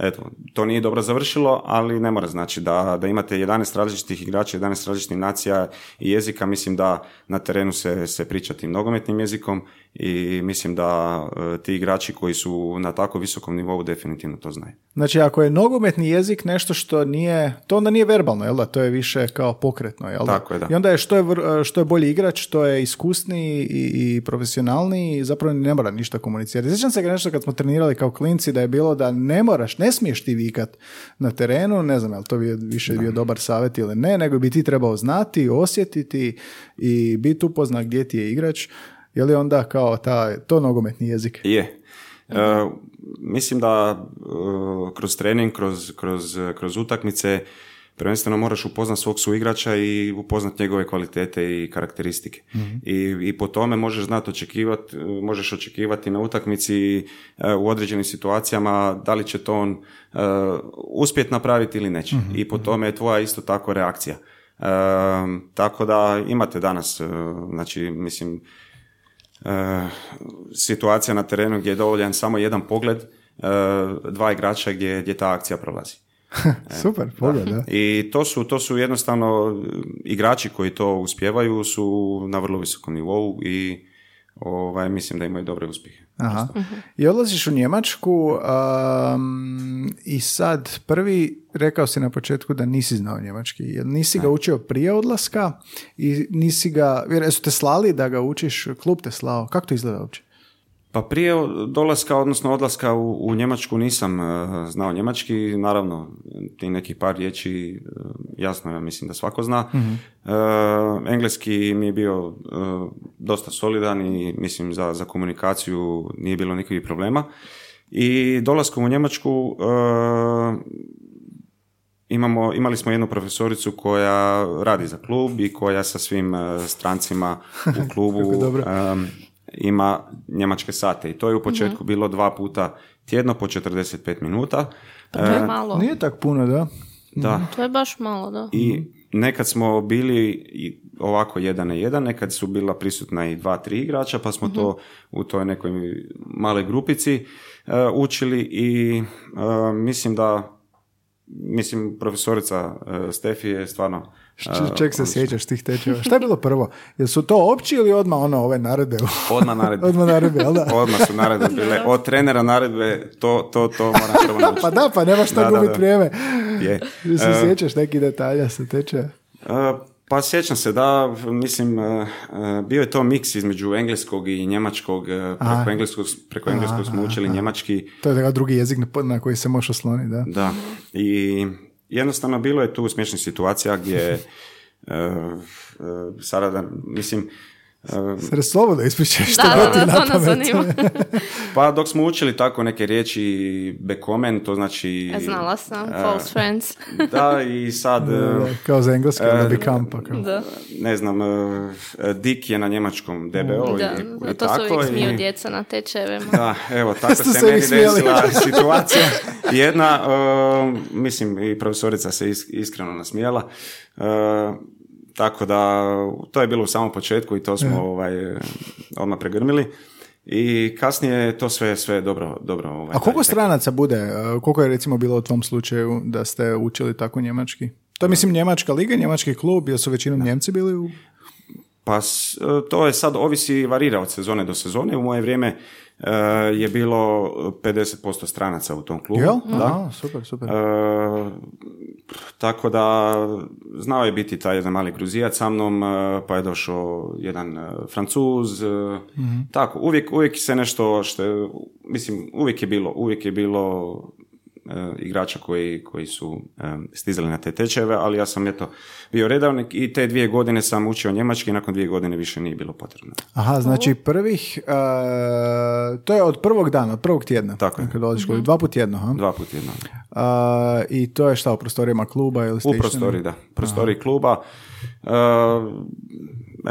[0.00, 4.58] eto, to nije dobro završilo, ali ne mora znači da, da imate 11 različitih igrača,
[4.58, 9.62] 11 različitih nacija i jezika, mislim da na terenu se, se priča tim nogometnim jezikom
[9.94, 14.72] i mislim da e, ti igrači koji su na tako visokom nivou definitivno to znaju.
[14.94, 18.66] Znači, ako je nogometni jezik nešto što nije, to onda nije verbalno, jel da?
[18.66, 20.38] To je više kao pokretno, jel da?
[20.38, 20.66] Tako je, da.
[20.70, 24.20] I onda je što je, vr- što je bolji igrač, što je iskusniji i, i
[24.20, 26.70] profesionalniji, zapravo ne mora ništa komunicirati.
[26.70, 29.78] Sjećam se ga nešto kad smo trenirali kao klinci da je bilo da ne moraš,
[29.78, 30.76] ne smiješ ti vikat
[31.18, 34.38] na terenu, ne znam je li to bio, više bio dobar savjet ili ne, nego
[34.38, 36.38] bi ti trebao znati, osjetiti
[36.76, 38.68] i biti upoznan gdje ti je igrač.
[39.14, 41.40] Je li onda kao ta, to nogometni jezik?
[41.44, 41.80] Je.
[42.28, 42.34] E,
[43.20, 47.44] mislim da e, kroz trening, kroz, kroz, kroz utakmice
[47.98, 52.42] prvenstveno moraš upoznat svog suigrača i upoznat njegove kvalitete i karakteristike.
[52.82, 59.02] I, I po tome možeš znati očekivati, možeš očekivati na utakmici e, u određenim situacijama
[59.06, 60.20] da li će to on uh,
[60.76, 62.16] uspjeti napraviti ili neće.
[62.34, 64.16] I po tome je tvoja isto tako reakcija.
[64.58, 64.64] E,
[65.54, 67.04] tako da imate danas, e,
[67.50, 68.40] znači mislim,
[69.44, 69.86] e,
[70.54, 73.06] situacija na terenu gdje je dovoljan samo jedan pogled, e,
[74.10, 76.07] dva igrača gdje, gdje ta akcija prolazi.
[76.82, 77.64] Super, pogled, da.
[77.68, 79.62] I to su, to su jednostavno
[80.04, 83.86] igrači koji to uspijevaju su na vrlo visokom nivou i
[84.34, 86.08] ovaj, mislim da imaju dobre uspjehe.
[86.16, 86.48] Aha.
[86.96, 88.38] I odlaziš u Njemačku
[89.14, 93.62] um, i sad prvi, rekao si na početku da nisi znao njemački.
[93.62, 95.52] Jel nisi ga učio prije odlaska
[95.96, 99.46] i nisi ga, jer su te slali da ga učiš, klub te slao.
[99.46, 100.22] Kako to izgleda uopće?
[100.92, 101.34] Pa prije
[101.66, 106.10] dolaska, odnosno odlaska u, u Njemačku nisam e, znao njemački, naravno
[106.58, 108.00] ti neki par riječi, e,
[108.36, 109.70] jasno ja mislim da svako zna.
[109.74, 110.30] E,
[111.12, 112.34] engleski mi je bio
[113.18, 117.24] dosta solidan i mislim za, za komunikaciju nije bilo nikakvih problema.
[117.90, 119.56] I dolaskom u Njemačku
[122.08, 126.34] imamo, imali smo jednu profesoricu koja radi za klub i koja sa svim
[126.66, 128.32] strancima u klubu.
[129.52, 134.70] ima njemačke sate i to je u početku bilo dva puta tjedno po 45 minuta.
[135.10, 135.78] Pa to je malo.
[135.78, 136.66] Nije tak puno, da?
[137.16, 137.40] Da.
[137.56, 138.48] To je baš malo, da.
[138.52, 143.56] I nekad smo bili i ovako jedan na jedan, nekad su bila prisutna i dva,
[143.56, 144.78] tri igrača, pa smo to
[145.10, 145.70] u toj nekoj
[146.26, 147.24] maloj grupici e,
[147.94, 150.58] učili i e, mislim da
[151.26, 154.12] mislim profesorica e, Stefi je stvarno
[154.76, 156.02] ček se sjećaš tih tečeva.
[156.02, 156.70] Šta je bilo prvo?
[156.98, 158.96] Jesu to opći ili odmah ono, ove naredbe?
[159.30, 159.86] odmah naredbe.
[159.88, 160.66] odmah naredbe, da?
[160.74, 161.80] Odmah su naredbe bile.
[161.86, 164.62] Od trenera naredbe, to, to, to moram prvo naučiti.
[164.62, 166.10] Pa da, pa nema šta Da, gubiti vrijeme.
[166.60, 166.80] Je.
[167.04, 169.08] Jel se E, sjećaš nekih detalja sa tečeva?
[169.46, 169.74] E,
[170.08, 172.06] Pa sjećam se da, mislim, e,
[172.66, 175.70] bio je to miks između engleskog i njemačkog, preko Aha.
[175.70, 179.70] engleskog, preko engleskog smo učili njemački, To je drugi jezik na, na koji se možeš
[179.70, 180.24] osloniti, da.
[180.26, 180.50] da.
[180.92, 181.46] I
[181.88, 183.98] jednostavno bilo je tu smiješnih situacija gdje,
[184.86, 185.38] e, e,
[186.20, 187.30] sada da, mislim,
[187.88, 190.64] e, Sre slobodno ispričaj što Da, da, na da, to nas zanima.
[191.54, 193.28] Pa dok smo učili tako neke riječi
[193.80, 195.14] bekomen, to znači...
[195.20, 196.76] Znala sam, e, false friends.
[197.12, 198.06] Da, i sad...
[198.06, 200.00] Da, e, Kao za engleski, da E, bi kampa.
[200.02, 200.20] Kao.
[200.20, 201.72] Da, ne znam, e,
[202.14, 204.62] Dick je na njemačkom debeo da, i, i to tako.
[204.66, 206.30] uvijek smiju i- djeca na tečajevima.
[206.32, 209.02] Da, evo, tako se se meni desila situacija.
[209.52, 210.08] Jedna, e,
[210.92, 213.48] mislim, i profesorica se is- iskreno nasmijala.
[213.96, 214.00] E,
[215.18, 215.92] tako da,
[216.30, 218.12] to je bilo u samom početku i to smo ovaj,
[218.96, 219.66] odmah pregrmili.
[220.26, 222.70] I kasnije je to sve, sve dobro, dobro.
[222.70, 223.96] Ovaj, A koliko stranaca bude?
[223.96, 227.70] E, Koliko je recimo bilo u tom slučaju da ste učili tako njemački?
[227.98, 230.88] To je mislim njemačka liga, njemački klub, jer su većinom Njemci bili u...
[231.84, 232.00] Pa e,
[232.70, 234.96] to je sad ovisi, varira od sezone do sezone.
[234.96, 235.56] U moje vrijeme
[236.54, 237.32] je bilo
[237.62, 239.22] 50% stranaca u tom klubu.
[239.22, 239.34] Jel?
[239.44, 239.64] Da.
[239.64, 240.48] Aha, super, super.
[240.48, 240.54] E,
[242.38, 243.14] tako da
[243.78, 245.86] znao je biti taj jedan mali gruzijac sa mnom, e,
[246.28, 248.66] pa je došao jedan e, francuz, e,
[249.50, 251.48] tako, uvijek, uvijek se nešto što je,
[251.84, 254.02] mislim, uvijek je bilo, uvijek je bilo
[254.98, 258.70] igrača koji, koji su e, stizali na te tečajeve, ali ja sam eto
[259.12, 262.72] bio redavnik i te dvije godine sam učio njemački, nakon dvije godine više nije bilo
[262.72, 263.14] potrebno.
[263.34, 264.62] Aha, znači prvih, e,
[266.04, 267.56] to je od prvog dana, od prvog tjedna.
[267.56, 267.88] Tako je.
[267.92, 269.14] Kad dolaziš školi, dva put tjedno, ha?
[269.14, 269.72] Dva puta jedno.
[270.10, 272.80] A, I to je šta, u prostorijama kluba ili U slično?
[272.80, 273.34] prostoriji, da.
[273.54, 274.42] Prostoriji kluba.
[275.02, 275.10] E,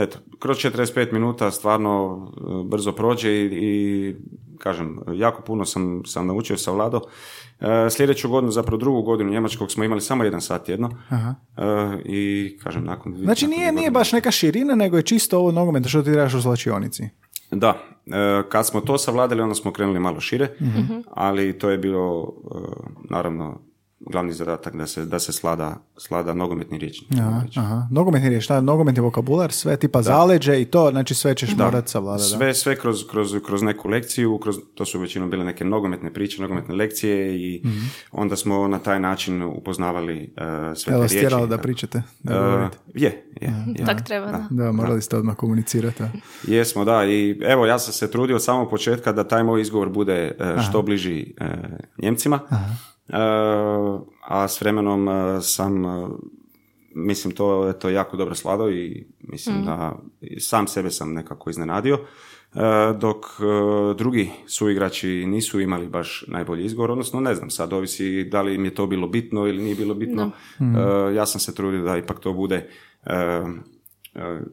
[0.03, 4.15] eto, kroz 45 minuta stvarno e, brzo prođe i, i
[4.57, 7.01] kažem, jako puno sam, sam naučio, savladao.
[7.59, 10.89] E, sljedeću godinu, zapravo drugu godinu njemačkog smo imali samo jedan sat jedno.
[11.09, 11.35] Aha.
[11.57, 11.63] E,
[12.05, 13.15] I kažem, nakon...
[13.17, 16.33] Znači nakon nije, nije baš neka širina, nego je čisto ovo nogometa što ti trebaš
[16.33, 17.03] u slačionici.
[17.51, 17.69] Da,
[18.05, 20.93] e, kad smo to savladali, onda smo krenuli malo šire, Mhm.
[21.11, 22.57] ali to je bilo, e,
[23.09, 23.59] naravno,
[23.99, 27.11] glavni zadatak da se, da se slada, slada nogometni rječnik.
[27.19, 27.87] Aha, aha.
[27.91, 32.31] Nogometni riječ, nogometni vokabular, sve tipa zaleđe i to, znači sve ćeš morat savladati.
[32.31, 32.37] da.
[32.37, 36.41] Sve, sve kroz, kroz, kroz neku lekciju, kroz, to su većinom bile neke nogometne priče,
[36.41, 37.63] nogometne lekcije i
[38.11, 41.35] onda smo na taj način upoznavali uh, sve Jel te riječi.
[41.49, 42.03] da pričate?
[42.23, 42.77] Da govorite?
[42.93, 43.85] je, je, je.
[43.85, 44.47] Tak treba, da.
[44.49, 46.03] Da, morali ste odmah komunicirati.
[46.47, 47.05] Jesmo, da.
[47.05, 50.61] I evo, ja sam se trudio od samog početka da taj moj izgovor bude e,
[50.69, 51.45] što bliži e,
[51.97, 52.39] Njemcima.
[52.51, 52.55] E,
[54.27, 56.07] a s vremenom e, sam, e,
[56.95, 61.49] mislim, to je to jako dobro sladao i mislim da i sam sebe sam nekako
[61.49, 61.99] iznenadio.
[62.99, 63.25] Dok
[63.97, 68.65] drugi suigrači nisu imali baš najbolji izgovor, odnosno ne znam, sad ovisi da li im
[68.65, 70.31] je to bilo bitno ili nije bilo bitno.
[70.59, 72.69] E, ja sam se trudio da ipak to bude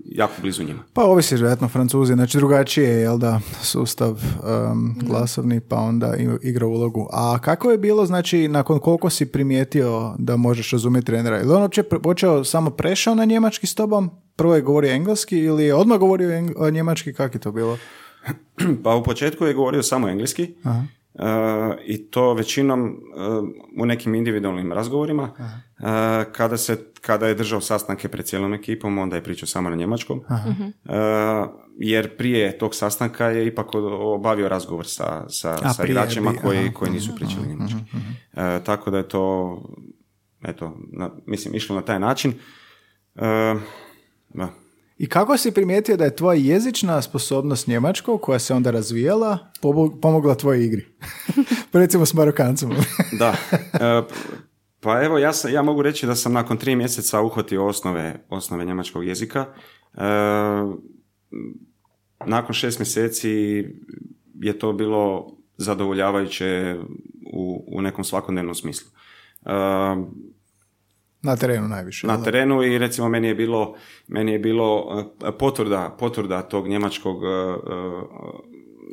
[0.04, 0.82] jako blizu njima.
[0.92, 6.66] Pa ovisi vjerojatno Francuzi, znači drugačije je, jel da, sustav um, glasovni, pa onda igra
[6.66, 7.08] ulogu.
[7.12, 11.40] A kako je bilo, znači, nakon koliko si primijetio da možeš razumjeti trenera?
[11.40, 14.10] Ili on uopće počeo samo prešao na njemački s tobom?
[14.36, 17.12] Prvo je govorio engleski ili je odmah govorio eng- njemački?
[17.12, 17.78] Kako je to bilo?
[18.84, 21.03] Pa u početku je govorio samo engleski e,
[21.86, 22.92] i to većinom e,
[23.82, 25.30] u nekim individualnim razgovorima.
[25.38, 29.76] E, kada, se, kada je držao sastanke pred cijelom ekipom, onda je pričao samo na
[29.76, 30.20] njemačkom.
[30.20, 30.92] E,
[31.78, 33.66] jer prije tog sastanka je ipak
[34.00, 37.78] obavio razgovor sa, sa, A, sa igračima bi- koji, koji nisu pričali njemački.
[38.32, 39.58] E, tako da je to,
[40.44, 42.32] eto, na, mislim, išlo na taj način.
[43.14, 43.54] E,
[44.28, 44.63] da.
[44.98, 50.00] I kako si primijetio da je tvoja jezična sposobnost njemačkog, koja se onda razvijala, pomo-
[50.00, 50.86] pomogla tvojoj igri?
[51.72, 52.70] Pa Recimo s Marokancem.
[53.18, 53.34] Da.
[53.72, 54.02] E,
[54.80, 58.64] pa evo, ja, sam, ja mogu reći da sam nakon tri mjeseca uhvatio osnove, osnove
[58.64, 59.46] njemačkog jezika.
[59.94, 60.00] E,
[62.26, 63.64] nakon šest mjeseci
[64.34, 66.76] je to bilo zadovoljavajuće
[67.32, 68.88] u, u nekom svakodnevnom smislu.
[69.46, 69.50] E,
[71.24, 72.06] Na terenu najviše.
[72.06, 73.74] na terenu i recimo meni je bilo,
[74.08, 74.86] meni je bilo
[75.24, 77.54] e, potvrda, potvrda tog njemačkog e, e,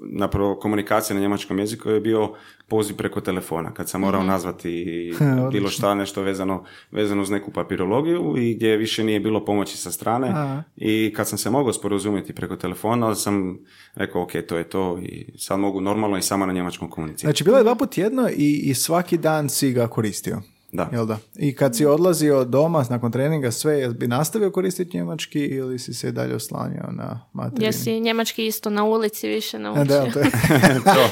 [0.03, 2.33] napravo komunikacija na njemačkom jeziku je bio
[2.67, 5.13] poziv preko telefona kad sam morao nazvati
[5.53, 9.91] bilo šta nešto vezano, vezano uz neku papirologiju i gdje više nije bilo pomoći sa
[9.91, 10.63] strane Aha.
[10.75, 13.57] i kad sam se mogao sporazumjeti preko telefona sam
[13.95, 17.25] rekao ok to je to i sad mogu normalno i samo na njemačkom komunicirati.
[17.25, 20.41] Znači, bilo je dva put tjedno i, i svaki dan si ga koristio.
[20.71, 20.89] Da.
[20.91, 21.17] Jel da?
[21.35, 25.93] I kad si odlazio doma nakon treninga sve, jel bi nastavio koristiti njemački ili si
[25.93, 27.65] se i dalje oslanjao na materijinu?
[27.67, 29.83] Jesi njemački isto na ulici više naučio?
[29.85, 30.31] Da, to je-
[30.85, 31.09] to.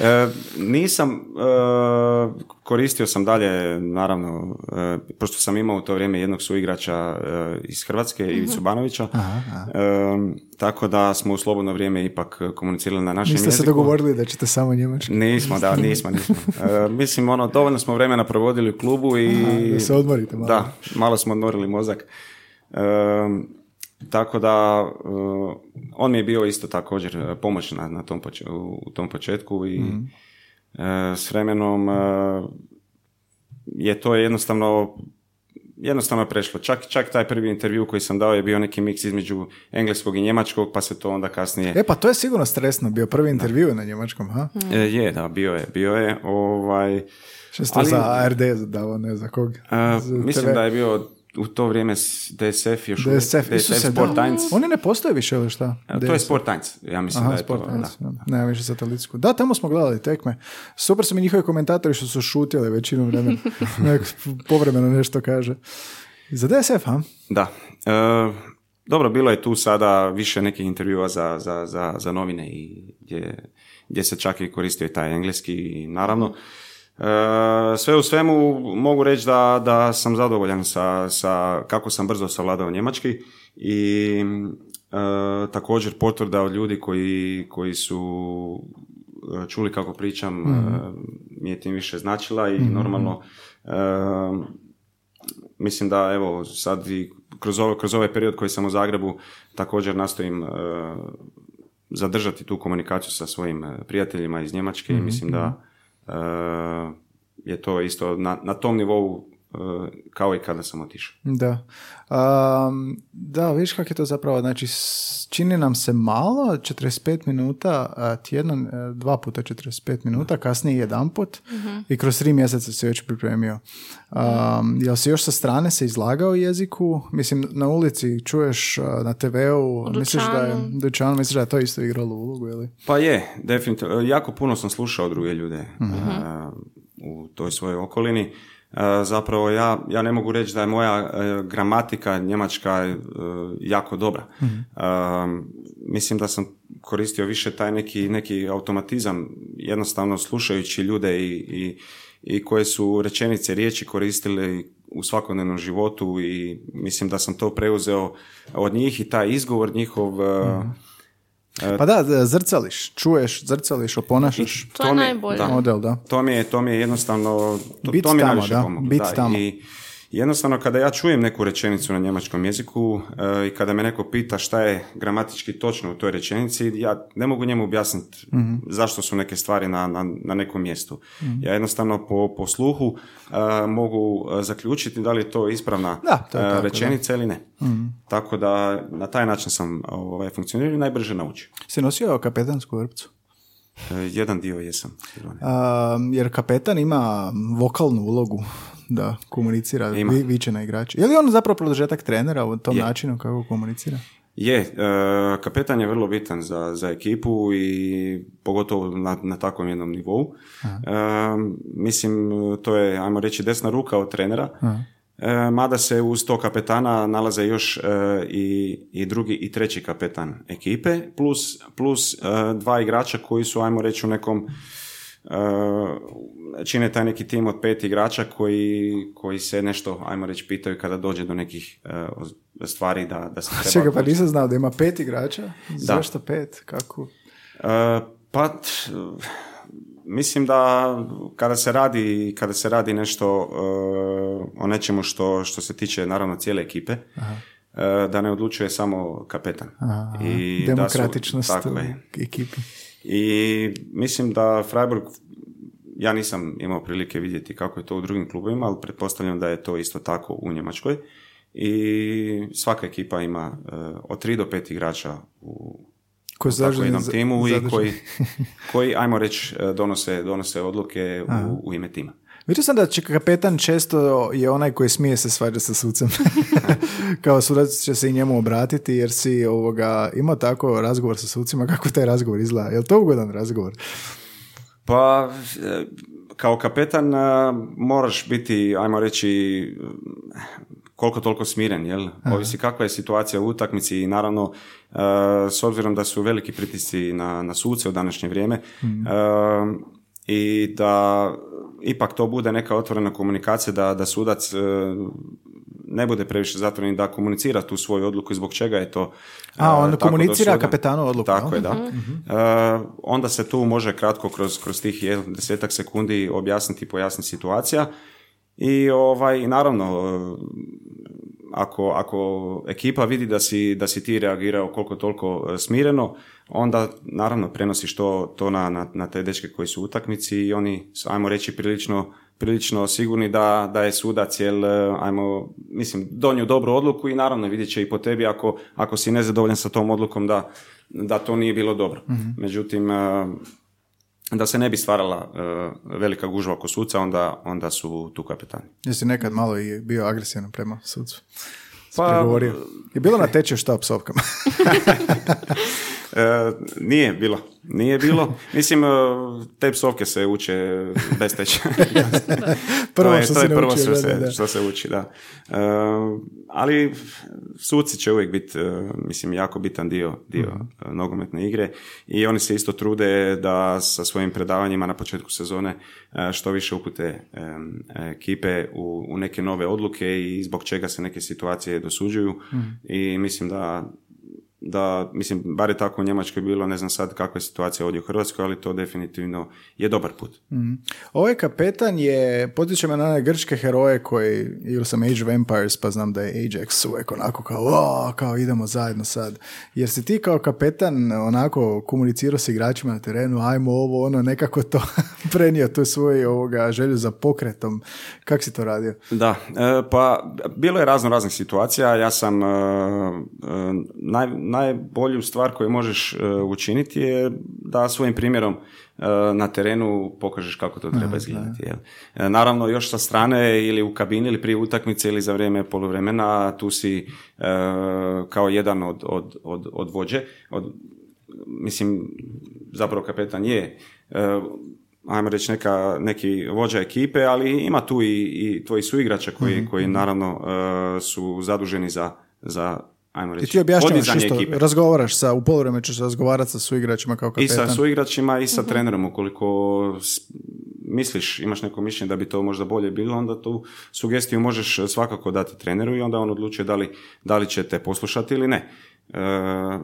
[0.00, 3.50] E, nisam, e, koristio sam dalje,
[3.80, 7.18] naravno, e, pošto sam imao u to vrijeme jednog suigrača e,
[7.64, 9.08] iz Hrvatske, Ivicu Banovića,
[9.66, 9.78] E,
[10.56, 13.66] tako da smo u slobodno vrijeme ipak komunicirali na našem Niste se jeziku.
[13.66, 15.12] dogovorili da ćete samo njemački.
[15.14, 16.34] Nismo, da, nismo, nismo.
[16.60, 19.28] E, mislim, ono, dovoljno smo vremena provodili u klubu i...
[19.72, 20.46] da se odmorite malo.
[20.48, 22.06] Da, malo smo odmorili mozak.
[22.70, 22.78] E,
[24.10, 25.54] tako da uh,
[25.94, 28.48] on mi je bio isto također pomoć na, na tom poč-
[28.86, 29.98] u tom početku i Mhm.
[31.16, 32.50] S vremenom uh,
[33.66, 34.96] je to jednostavno
[35.76, 36.60] jednostavno je prešlo.
[36.60, 40.20] Čak, čak taj prvi intervju koji sam dao je bio neki miks između engleskog i
[40.20, 41.72] njemačkog, pa se to onda kasnije...
[41.76, 44.48] E pa to je sigurno stresno, bio prvi intervju na njemačkom, ha?
[44.72, 46.16] E, je, da, bio je, bio je.
[46.24, 47.04] Ovaj,
[47.50, 49.52] Što Ali- za ARD davo, ne za kog?
[49.70, 50.52] a, Za mislim TV.
[50.54, 51.08] da je bio
[51.38, 51.94] u to vrijeme
[52.30, 53.22] DSF još uvijek.
[53.22, 54.24] DSF, Isuse, Sport da.
[54.24, 54.42] Times.
[54.52, 55.76] Oni ne postoje više ili šta?
[55.86, 56.24] A, To je DSF.
[56.24, 57.70] Sport Times, ja mislim da Aha, je Sport to.
[57.70, 58.10] Times, da.
[58.10, 58.36] da.
[58.36, 59.18] Nema više satelitsku.
[59.18, 60.38] Da, tamo smo gledali tekme.
[60.76, 63.38] Super su mi njihovi komentatori što su šutjeli većinu vremena.
[63.84, 64.02] Nek
[64.48, 65.54] povremeno nešto kaže.
[66.30, 67.00] Za DSF, ha?
[67.30, 67.52] Da.
[67.86, 67.92] E,
[68.86, 73.50] dobro, bilo je tu sada više nekih intervjua za, za, za, za novine i gdje,
[73.88, 76.34] gdje se čak i koristio i taj engleski i naravno.
[76.98, 82.28] E, sve u svemu mogu reći da, da sam zadovoljan sa, sa kako sam brzo
[82.28, 83.18] savladao njemački
[83.56, 84.24] i
[84.92, 84.96] e,
[85.52, 88.00] također potvrda od ljudi koji, koji su
[89.44, 90.70] e, čuli kako pričam e,
[91.40, 93.20] mi je tim više značila i normalno
[93.64, 93.70] e,
[95.58, 99.18] mislim da evo sad i kroz, ovo, kroz ovaj period koji sam u Zagrebu
[99.54, 100.48] također nastojim e,
[101.90, 105.65] zadržati tu komunikaciju sa svojim prijateljima iz Njemačke i mislim da e,
[107.44, 109.35] je to isto na, na tom nivou e,
[110.10, 111.16] kao i kada sam otišao.
[111.22, 111.66] Da.
[112.10, 114.66] Um, da, vidiš kako je to zapravo, znači
[115.28, 121.38] čini nam se malo, 45 minuta tjedno, e, dva puta 45 minuta, kasnije jedan put
[121.88, 123.58] i kroz tri mjeseca si već pripremio.
[124.10, 127.02] Um, jel si još sa strane se izlagao jeziku?
[127.12, 131.82] Mislim, na ulici čuješ na TV-u, misliš da je, dućanu, misliš da je to isto
[131.82, 132.70] igralo ulogu, ili?
[132.86, 134.00] Pa je, definitivno.
[134.00, 135.66] Jako puno sam slušao druge ljude e,
[136.96, 138.32] u toj svojoj okolini.
[138.76, 142.96] E, zapravo ja, ja ne mogu reći da je moja e, gramatika njemačka e,
[143.60, 144.26] jako dobra.
[144.40, 144.46] E,
[145.88, 146.46] mislim da sam
[146.80, 151.78] koristio više taj neki, neki automatizam, jednostavno slušajući ljude i, i,
[152.22, 158.14] i koje su rečenice, riječi koristili u svakodnevnom životu i mislim da sam to preuzeo
[158.54, 160.62] od njih i taj izgovor njihov e,
[161.78, 164.68] Pa da, da, zrcališ, čuješ, zrcališ, oponašaš.
[164.72, 165.46] To je da.
[165.48, 165.96] model, da.
[166.08, 168.62] to mi je, to mi je jednostavno, to, Bit to mi je tamo, najviše da,
[168.62, 168.88] pomoglo.
[168.88, 169.12] bit da.
[169.12, 169.38] tamo.
[169.38, 169.62] I
[170.10, 173.00] jednostavno kada ja čujem neku rečenicu na njemačkom jeziku
[173.42, 177.26] e, i kada me neko pita šta je gramatički točno u toj rečenici, ja ne
[177.26, 178.54] mogu njemu objasniti Mhm.
[178.70, 181.00] zašto su neke stvari na, na, na nekom mjestu.
[181.40, 182.96] Ja jednostavno po, po sluhu
[183.30, 183.98] e, mogu
[184.30, 186.68] e, zaključiti da li je to ispravna Da, to je e, tako, da.
[186.68, 187.40] rečenica ili ne.
[188.08, 191.48] Tako da na taj način sam ovaj, funkcionirao i najbrže naučio.
[191.68, 193.10] Si nosio kapetansku vrpcu?
[193.90, 194.96] E, jedan dio jesam.
[195.40, 198.44] A, jer kapetan ima vokalnu ulogu
[198.88, 200.12] da komunicira, Ima.
[200.12, 201.00] vi, viče na igrače.
[201.00, 202.82] Je li on zapravo produžetak trenera u tom Je.
[202.82, 203.98] načinu kako komunicira?
[204.36, 204.66] Je, e,
[205.40, 210.34] kapetan je vrlo bitan za, za ekipu i pogotovo na, na takvom jednom nivou.
[210.64, 210.68] E,
[211.74, 212.30] mislim,
[212.62, 214.48] to je, ajmo reći, desna ruka od trenera.
[215.18, 217.80] E, mada se uz to kapetana nalaze još e,
[218.28, 222.18] i, i drugi i treći kapetan ekipe, plus, plus e,
[222.54, 224.48] dva igrača koji su, ajmo reći, u nekom
[226.64, 230.96] čine taj neki tim od pet igrača koji, koji se nešto, ajmo reći, pitaju kada
[230.96, 232.06] dođe do nekih e,
[232.66, 233.70] stvari da, da se treba...
[233.70, 235.52] Čekaj, pa nisam znao da ima pet igrača?
[235.76, 236.62] Zašto pet?
[236.64, 237.08] Kako?
[237.54, 238.90] E, pa, t-
[240.04, 240.86] mislim da
[241.36, 243.56] kada se radi, kada se radi nešto e,
[244.58, 246.98] o nečemu što, što se tiče naravno cijele ekipe, e,
[248.10, 249.68] da ne odlučuje samo kapetan.
[249.78, 251.78] Aha, I da su- Demokratičnost tako u
[252.18, 252.60] ekipi.
[253.08, 255.02] I mislim da Freiburg,
[255.96, 259.62] ja nisam imao prilike vidjeti kako je to u drugim klubovima, ali pretpostavljam da je
[259.62, 260.96] to isto tako u Njemačkoj.
[261.54, 263.74] I svaka ekipa ima e,
[264.08, 265.80] od 3 do 5 igrača u,
[266.38, 267.92] Ko u su takvom jednom za- timu i koji,
[268.72, 272.12] koji ajmo reći, e, donose, donose odluke u, u ime tima.
[272.46, 276.08] Vidio sam da će kapetan često je onaj koji smije se svađati sa sucem.
[277.24, 281.66] Kao sudac će se i njemu obratiti jer si ovoga, imao tako razgovor sa sucima.
[281.66, 282.68] Kako taj razgovor izgleda?
[282.68, 283.72] Je li to ugodan razgovor?
[284.84, 285.30] Pa,
[285.62, 285.84] e,
[286.36, 287.18] kao kapetan e,
[287.76, 289.76] moraš biti, ajmo reći,
[290.96, 292.08] koliko toliko smiren, jel?
[292.32, 294.52] Ovisi kakva je situacija u utakmici i naravno,
[294.92, 294.96] e,
[295.50, 298.60] s obzirom da su veliki pritisci na, na suce u današnje vrijeme, e,
[300.26, 301.34] i da
[301.82, 304.56] ipak to bude neka otvorena komunikacija, da, da sudac e,
[305.88, 309.12] ne bude previše zatvoren da komunicira tu svoju odluku i zbog čega je to
[309.56, 311.70] A, e, on komunicira kapetanu odluku, Tako je, da.
[311.70, 317.86] E, onda se tu može kratko kroz, kroz tih desetak sekundi objasniti i pojasniti situacija.
[318.56, 320.38] I ovaj, naravno,
[321.56, 326.14] ako, ako ekipa vidi da si, da si ti reagirao koliko toliko e, smireno,
[326.48, 330.52] onda naravno prenosiš to, to na, na, na te dečke koji su u utakmici i
[330.52, 336.08] oni su, ajmo reći, prilično prilično sigurni da, da je sudac, jel, e, ajmo, mislim,
[336.10, 339.68] donio dobru odluku i naravno vidjet će i po tebi ako, ako si nezadovoljan sa
[339.68, 340.50] tom odlukom da,
[340.88, 342.02] da to nije bilo dobro.
[342.36, 343.26] Međutim, e,
[344.30, 345.38] da se ne bi stvarala e,
[345.98, 348.64] velika gužva oko suca, onda, onda su tu kapetani.
[348.84, 351.22] Jesi nekad malo i bio agresivan prema sucu?
[351.96, 352.24] Pa.
[352.94, 354.20] Je bilo na tečaju šta psovkama?
[356.12, 357.40] E, nije bilo.
[357.62, 358.34] Nije bilo.
[358.52, 358.88] Mislim, e,
[359.58, 360.86] te psovke se uče
[361.18, 361.74] bez tečaja.
[362.94, 364.30] Prvo to je, što to je prvo naučio, što, da, se, da, da.
[364.30, 365.12] što se uči, da.
[365.48, 365.54] E,
[366.48, 366.94] ali
[367.58, 368.58] suci će uvijek biti,
[369.04, 370.52] mislim, jako bitan dio, dio
[370.86, 371.70] e, nogometne igre
[372.06, 375.74] i oni se isto trude da sa svojim predavanjima na početku sezone
[376.32, 377.20] što više upute
[377.94, 382.60] ekipe u, u neke nove odluke i zbog čega se neke situacije dosuđuju Mhm.
[382.88, 383.92] i mislim da
[384.70, 388.00] da, mislim, bar je tako u Njemačkoj bilo, ne znam sad kakva je situacija ovdje
[388.00, 389.48] u Hrvatskoj, ali to definitivno
[389.78, 390.40] je dobar put.
[391.12, 395.76] Ovaj kapetan je, potiče me na one grčke heroje koji, igrao sam Age of Empires,
[395.76, 399.38] pa znam da je Ajax uvijek onako kao, "O, kao idemo zajedno sad.
[399.74, 404.62] Jer si ti kao kapetan onako komunicirao s igračima na terenu, ajmo ovo, ono, nekako
[404.62, 404.82] to
[405.32, 407.82] prenio tu svoju ovoga želju za pokretom.
[408.24, 408.94] Kako si to radio?
[409.10, 411.96] Da, e, pa bilo je razno raznih situacija.
[411.96, 412.50] Ja sam e, e,
[413.94, 414.26] naj,
[414.56, 419.04] najbolju stvar koju možeš e, učiniti je da svojim primjerom e,
[419.34, 421.62] na terenu pokažeš kako to treba izgledati.
[421.62, 421.76] jel?
[422.14, 426.56] E, Naravno, još sa strane ili u kabini ili prije utakmice ili za vrijeme poluvremena,
[426.56, 427.06] tu si
[428.28, 430.22] kao jedan od, od, od, od vođe.
[430.50, 430.72] Od,
[431.46, 432.10] mislim,
[432.72, 433.78] zapravo kapetan je
[435.06, 439.66] ajmo reći neka, neki vođa ekipe, ali ima tu i, i tvoji suigrača koji, Mhm,
[439.66, 440.40] koji naravno
[440.96, 442.10] e, su zaduženi za,
[442.42, 442.80] za
[443.16, 444.58] ajmo I reći, ti objašnjavaš podizanje isto, ekipe.
[444.58, 447.56] razgovaraš sa, u poluvremenu ćeš razgovarati sa suigračima kao I kapetan.
[447.58, 449.98] sa suigračima i sa trenerom, ukoliko
[450.80, 455.30] misliš, imaš neko mišljenje da bi to možda bolje bilo, onda tu sugestiju možeš svakako
[455.30, 456.90] dati treneru i onda on odlučuje da li,
[457.24, 458.68] da li će te poslušati ili ne.
[459.08, 459.18] E,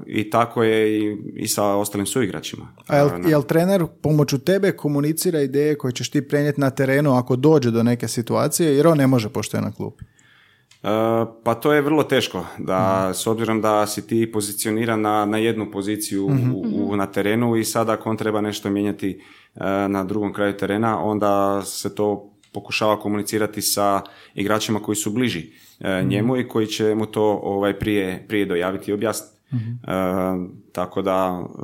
[0.09, 2.69] I tako je i, i sa ostalim suigračima.
[2.87, 6.71] A jel, E, na- jel trener pomoću tebe komunicira ideje koje ćeš ti prenijeti na
[6.71, 10.05] terenu ako dođe do neke situacije, jer on ne može pošto je na klupi?
[10.83, 10.87] E,
[11.45, 12.79] pa to je vrlo teško, da
[13.15, 16.31] s obzirom da si ti pozicioniran na, na jednu poziciju u,
[16.85, 19.21] u- na terenu i sada ako on treba nešto mijenjati
[19.55, 24.01] e, na drugom kraju terena, onda se to pokušava komunicirati sa
[24.35, 28.91] igračima koji su bliži e, njemu i koji će mu to ovaj, prije, prije dojaviti
[28.91, 29.42] i objasniti.
[29.53, 29.59] E,
[30.73, 31.63] tako da, e,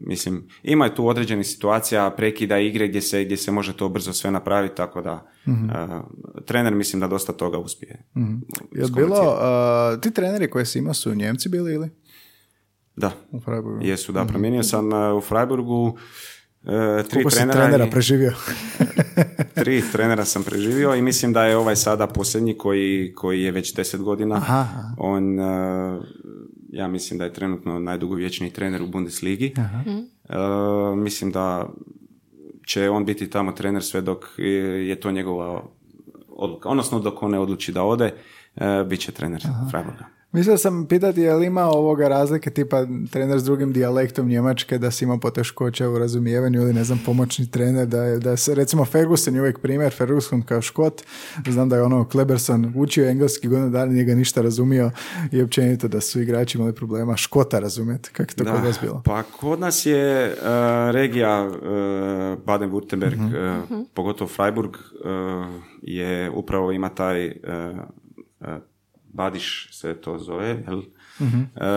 [0.00, 4.12] mislim, ima je tu određenih situacija, prekida igre gdje se, gdje se može to brzo
[4.12, 5.50] sve napraviti, tako da e,
[6.42, 8.02] trener mislim da dosta toga uspije.
[8.14, 8.26] Jel
[8.74, 8.96] iskomunicirati.
[8.96, 11.90] bilo, a, ti treneri koje si imao su Njemci bili ili?
[12.96, 13.84] Da, U Freiburgu.
[13.84, 14.24] jesu da.
[14.24, 15.98] Promijenio sam e, u Freiburgu
[16.62, 18.32] e, tri trenera, trenera i- preživio?
[19.54, 23.74] tri trenera sam preživio i mislim da je ovaj sada posljednji koji, koji je već
[23.74, 24.34] deset godina.
[24.34, 24.66] Aha.
[24.98, 26.00] On, e,
[26.74, 29.54] ja mislim da je trenutno najdugovječniji trener u Bundesligi.
[30.28, 30.36] E,
[30.96, 31.68] mislim da
[32.66, 35.62] će on biti tamo trener sve dok je, to njegova
[36.28, 36.68] odluka.
[36.68, 38.14] Odnosno dok on ne odluči da ode,
[38.56, 40.04] e, bit će trener Freiburga.
[40.34, 44.90] Mislio sam pitati je li ima ovoga razlike tipa trener s drugim dijalektom Njemačke da
[44.90, 48.84] si imao poteškoća u razumijevanju ili ne znam pomoćni trener da, je, da se recimo
[48.84, 51.02] Ferguson je uvijek primjer Ferguson kao škot
[51.48, 54.90] znam da je ono Kleberson učio engleski godinu dana nije ga ništa razumio
[55.32, 58.10] i općenito da su igrači imali problema škota razumjeti.
[58.12, 59.02] Kako je to kod vas bilo?
[59.04, 60.32] Pa kod nas je e,
[60.92, 61.66] regija e,
[62.46, 63.34] Baden-Württemberg, Mhm.
[63.34, 64.76] e, pogotovo Freiburg,
[65.82, 67.32] je upravo ima taj
[69.14, 70.82] Badiš se to zove, jel?
[71.20, 71.40] Mhm.
[71.40, 71.70] E,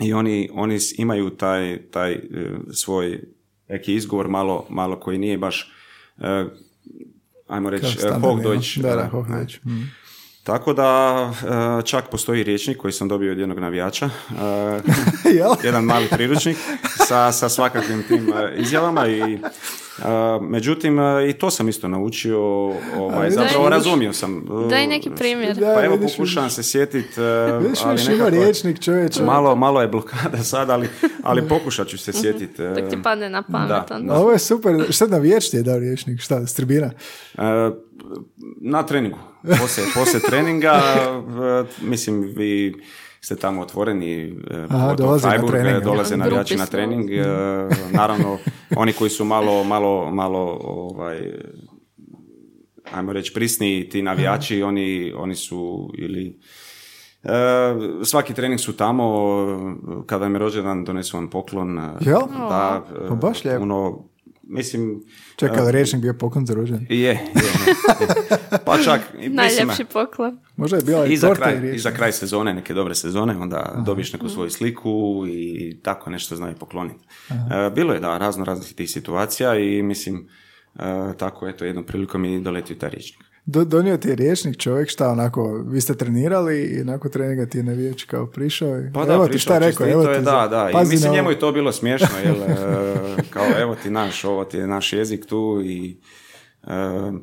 [0.00, 2.20] I oni, oni imaju taj, taj e,
[2.72, 3.20] svoj
[3.68, 5.72] neki izgovor malo, malo koji nije baš
[6.18, 6.44] e,
[7.48, 8.78] ajmo reći, Hochdeutsch.
[8.78, 9.66] Da, da, Hochdeutsch.
[9.66, 9.82] Mhm.
[10.44, 11.30] Tako da
[11.80, 14.06] e, čak postoji riječnik koji sam dobio od jednog navijača,
[15.26, 15.50] e, Jel?
[15.64, 16.56] jedan mali priručnik
[17.06, 19.38] sa, sa svakakvim tim e, izjavama i
[20.40, 22.40] međutim i to sam isto naučio,
[22.96, 24.46] ovaj, zapravo razumio sam.
[24.70, 25.56] Daj neki primjer.
[25.56, 27.20] Da, Pa evo pokušavam se sjetiti,
[27.84, 29.22] ali nekako riječnik čovječe.
[29.22, 30.88] malo, malo je blokada sad, ali,
[31.22, 32.62] ali pokušat ću se sjetiti.
[32.62, 33.68] e, Dok ti padne na pamet.
[33.68, 34.14] da, onda.
[34.14, 36.90] A Ovo je super, šta navijač ti je dao riječnik, šta, stribina?
[38.00, 38.20] E,
[38.60, 39.18] na treningu.
[39.60, 42.74] Poslije, poslije treninga, e, mislim, vi
[43.20, 45.84] ste tamo otvoreni, e, pogotovo dolaze na Freiburg, trening, e, da.
[45.84, 47.10] dolaze navijači na trening.
[47.10, 47.24] e,
[47.98, 48.38] naravno,
[48.76, 51.32] oni koji su malo, malo, malo ovaj,
[52.92, 56.40] ajmo reći, prisni ti navijači, oni, oni su ili
[57.22, 57.30] e,
[58.04, 59.04] svaki trening su tamo,
[60.06, 61.78] kada mi je rođendan donesu vam poklon.
[61.78, 62.20] e, Jel?
[62.48, 63.62] Da, e, Pa baš lijepo.
[63.62, 64.08] Ono,
[64.46, 65.02] mislim...
[65.36, 66.86] Čekaj, ali rječnik bio poklon za rođendan.
[66.88, 67.18] Je, je, je.
[68.64, 70.38] Pa čak, i mislim, Najljepši poklon.
[70.56, 71.82] Možda je bila i i za, torta i kraj, I rječnik.
[71.82, 76.54] za kraj sezone, neke dobre sezone, onda dobiš neku svoju sliku i tako nešto znaju
[76.60, 77.04] pokloniti.
[77.30, 80.28] E, bilo je da, razno raznih tih situacija i mislim,
[81.18, 83.33] tako eto, jednom prilikom mi doletio taj riječnik.
[83.46, 87.58] Do, donio ti je rječnik čovjek, šta onako, vi ste trenirali i nakon treninga ti
[87.58, 90.30] je navijač kao prišao i Pa da, evo ti šta rekao, evo je, ti da,
[90.42, 90.68] za- da.
[90.70, 92.56] I pazi mislim, njemu je to bilo smiješno, jel, e,
[93.30, 95.94] kao evo ti naš, ovo ti je naš jezik tu i e,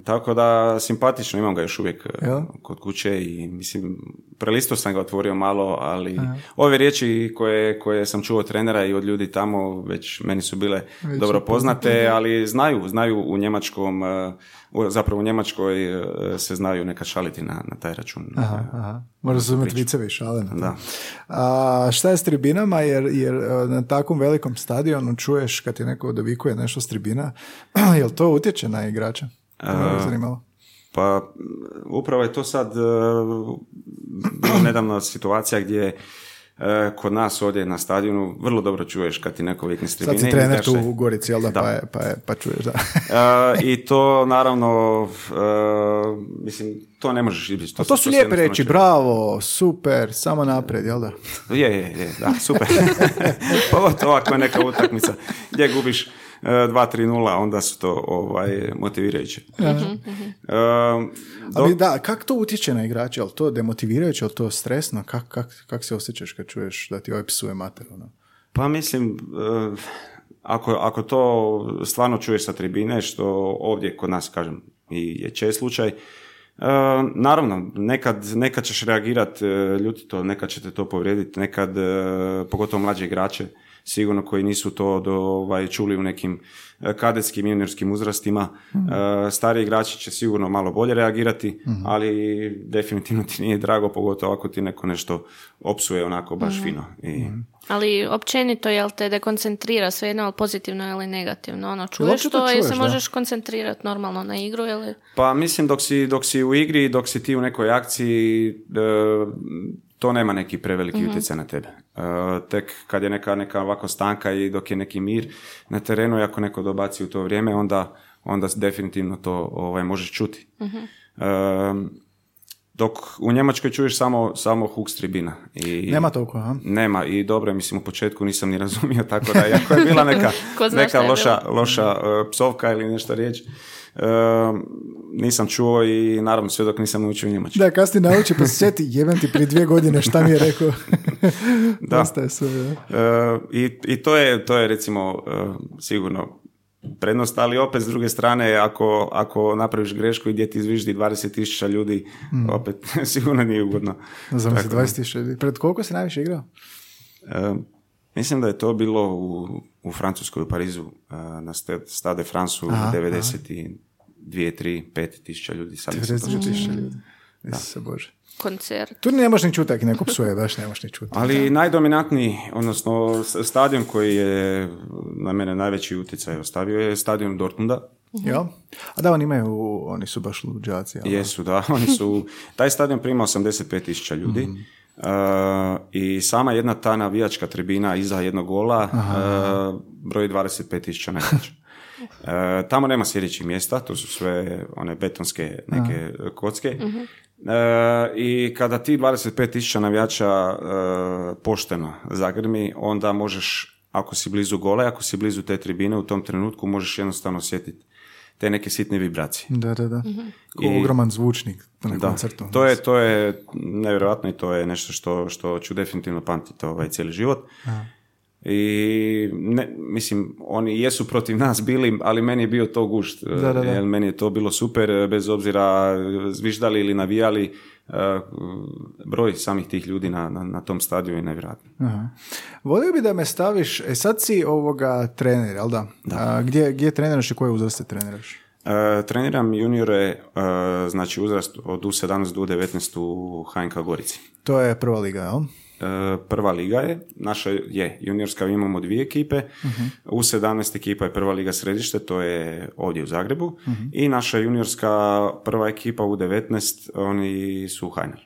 [0.03, 2.41] tako da simpatično, imam ga još uvijek e, Jel?
[2.61, 3.97] kod kuće i mislim,
[4.37, 6.19] prelisto sam ga otvorio malo, ali
[6.55, 10.55] ove riječi koje, koje sam čuo od trenera i od ljudi tamo već meni su
[10.55, 10.81] bile
[11.19, 14.33] dobro poznate, ali znaju, znaju u njemačkom, e,
[14.89, 16.03] zapravo u Njemačkoj e,
[16.37, 18.25] se znaju neka šaliti na, na taj račun.
[18.37, 19.01] Aha, aha.
[19.21, 20.53] Možda su imati vicevi i šale na.
[20.53, 20.75] Da.
[21.27, 25.85] A šta je s tribinama, jer, jer e, na takvom velikom stadionu čuješ kad ti
[25.85, 27.31] neko dovikuje nešto s tribina,
[27.99, 29.27] jel to utječe na igrača?
[29.57, 30.43] To me zanimalo.
[30.93, 31.33] Pa
[31.85, 32.81] upravo je to sad e,
[34.63, 35.95] nedavna situacija gdje e,
[36.95, 40.19] kod nas ovdje na stadionu vrlo dobro čuješ kad ti neko vikne s tribine.
[40.19, 41.61] Sad si trener tu u Gorici, jel da, Da.
[41.61, 42.71] Pa, je, pa, je, pa čuješ da.
[43.51, 45.33] E, I to naravno, e,
[46.43, 47.75] mislim, to ne možeš izbjeći.
[47.77, 51.11] A to se- su lijepe reći, bravo, super, samo naprijed, jel da?
[51.49, 52.67] Je, je, je, da, super.
[53.71, 55.13] Pogotovo ako je neka utakmica
[55.51, 56.09] gdje gubiš e,
[56.43, 59.41] 2-3-0, onda su to ovaj, motivirajuće.
[59.59, 59.63] E,
[60.53, 61.09] dok-
[61.55, 63.19] Ali da, kako to utječe na igrače?
[63.19, 65.03] Jel to demotivirajuće, jel to stresno?
[65.05, 67.85] Kako kak, kak se osjećaš kad čuješ da ti ovaj psuje mater?
[67.93, 68.09] Ono?
[68.53, 69.17] Pa mislim,
[69.73, 69.75] e,
[70.43, 73.25] ako, ako to stvarno čuješ sa tribine, što
[73.59, 75.93] ovdje kod nas, kažem, i je čest slučaj, e,
[77.15, 79.45] naravno, nekad, nekad ćeš reagirati
[79.79, 81.81] ljutito, nekad će te to povrijediti, nekad, e,
[82.51, 83.47] pogotovo mlađe igrače,
[83.83, 86.39] sigurno koji nisu to do, ovaj, čuli u nekim
[86.81, 88.47] e, kadetskim juniorskim uzrastima.
[88.73, 94.47] E, Stari igrači će sigurno malo bolje reagirati, ali definitivno ti nije drago, pogotovo ako
[94.47, 95.25] ti neko nešto
[95.59, 96.85] opsuje onako baš fino.
[97.03, 97.27] I,
[97.67, 101.69] Ali općenito, jel te dekoncentrira svejedno, ali pozitivno ili negativno?
[101.69, 104.93] Ono, čuješ uopće to to i se možeš koncentrirati normalno na igru ili...
[105.15, 108.53] Pa mislim dok si, dok si u igri, dok si ti u nekoj akciji, e,
[110.01, 111.67] to nema neki preveliki utjecaj na tebe.
[111.67, 112.01] E,
[112.49, 115.33] tek kad je neka, neka ovako stanka i dok je neki mir
[115.69, 120.11] na terenu i ako neko dobaci u to vrijeme, onda, onda definitivno to ovaj, možeš
[120.11, 120.47] čuti.
[120.59, 120.65] E,
[122.73, 125.33] dok u Njemačkoj čuješ samo, samo huk s tribina.
[125.53, 126.55] I, Nema toliko, a?
[126.63, 130.31] Nema i dobro mislim u početku nisam ni razumio tako da iako je bila neka,
[130.73, 133.43] neka je loša, loša e, psovka ili nešto riječ, e,
[135.13, 137.59] nisam čuo i naravno sve dok nisam naučio njemački.
[137.59, 140.71] Da, kasnije nauči pa se sjeti, jebem ti prije dvije godine šta mi je rekao.
[141.81, 142.05] Da.
[142.29, 142.49] Sve,
[142.89, 142.97] da.
[142.97, 145.23] E, i, I to je, to je recimo
[145.79, 146.40] sigurno
[146.99, 151.67] prednost, ali opet s druge strane ako, ako napraviš grešku i gdje ti zviždi 20.000
[151.67, 152.05] ljudi,
[152.49, 152.75] opet
[153.13, 153.95] sigurno nije ugodno.
[154.31, 154.81] Znam se, Tako da.
[154.81, 156.43] 20 Pred koliko si najviše igrao?
[157.27, 157.53] E,
[158.15, 159.47] mislim da je to bilo u,
[159.83, 161.53] u Francuskoj, u Parizu, e, na
[161.87, 163.77] Stade France u 92,
[164.27, 165.77] 3, 5 tisuća ljudi.
[165.77, 166.95] Sad 90 tisuća ljudi.
[167.43, 168.11] Isuse Bože.
[168.37, 168.99] koncert.
[168.99, 171.11] Tu ne možeš ni čuti, ako neko psuje, baš ne možeš ni čuti.
[171.15, 174.69] Ali najdominantniji, odnosno stadion koji je
[175.17, 177.87] na mene najveći utjecaj ostavio je stadion Dortmunda.
[178.13, 178.43] Jel?
[178.95, 180.97] A da, oni imaju, oni su baš luđaci.
[180.97, 181.13] jel?
[181.13, 181.63] Jesu, da.
[181.75, 182.25] Oni su,
[182.55, 184.47] taj stadion prima 85 tisuća ljudi.
[184.97, 185.03] Uh,
[185.91, 191.11] I sama jedna ta navijačka tribina iza jednog gola uh, broji 25 tisuća
[192.03, 192.27] Uh,
[192.69, 196.77] tamo nema sjedećih mjesta, to su sve one betonske neke kocke.
[197.37, 197.47] Uh,
[198.15, 200.57] I kada ti 25 tisuća navijača uh,
[201.43, 206.21] pošteno zagrmi, onda možeš, ako si blizu gola, ako si blizu te tribine, u tom
[206.21, 207.85] trenutku možeš jednostavno osjetiti
[208.37, 209.45] te neke sitne vibracije.
[209.49, 210.01] Da, da, da.
[210.55, 212.45] Ko I- ogroman zvučnik na Da, koncertu.
[212.51, 216.89] to je, to je nevjerojatno i to je nešto što, što ću definitivno pamtiti ovaj
[216.89, 217.39] cijeli život.
[218.45, 223.23] I ne, mislim, oni jesu protiv nas bili, ali meni je bio to gušt.
[223.23, 223.61] Da, da, da.
[223.61, 225.97] Jer meni je to bilo super, bez obzira
[226.31, 227.53] zviždali ili navijali,
[227.87, 228.19] eh,
[229.05, 231.69] broj samih tih ljudi na, na, na tom stadiju je nevjerojatno.
[231.79, 232.09] Aha.
[232.63, 235.87] Volio bi da me staviš, e sad si ovoga trener, jel da?
[236.11, 238.39] A, gdje, gdje treniraš i koje uzraste treniraš?
[238.65, 240.19] E, treniram juniore, e,
[240.89, 244.19] znači uzrast od U17 do U19 u HNK Gorici.
[244.43, 245.41] To je prva liga, jel?
[246.27, 249.41] Prva liga je, naša je juniorska, imamo dvije ekipe,
[250.05, 253.57] u 17 ekipa je prva liga središte, to je ovdje u Zagrebu,
[253.91, 254.89] i naša juniorska
[255.45, 258.19] prva ekipa u 19, oni su u Hajnal.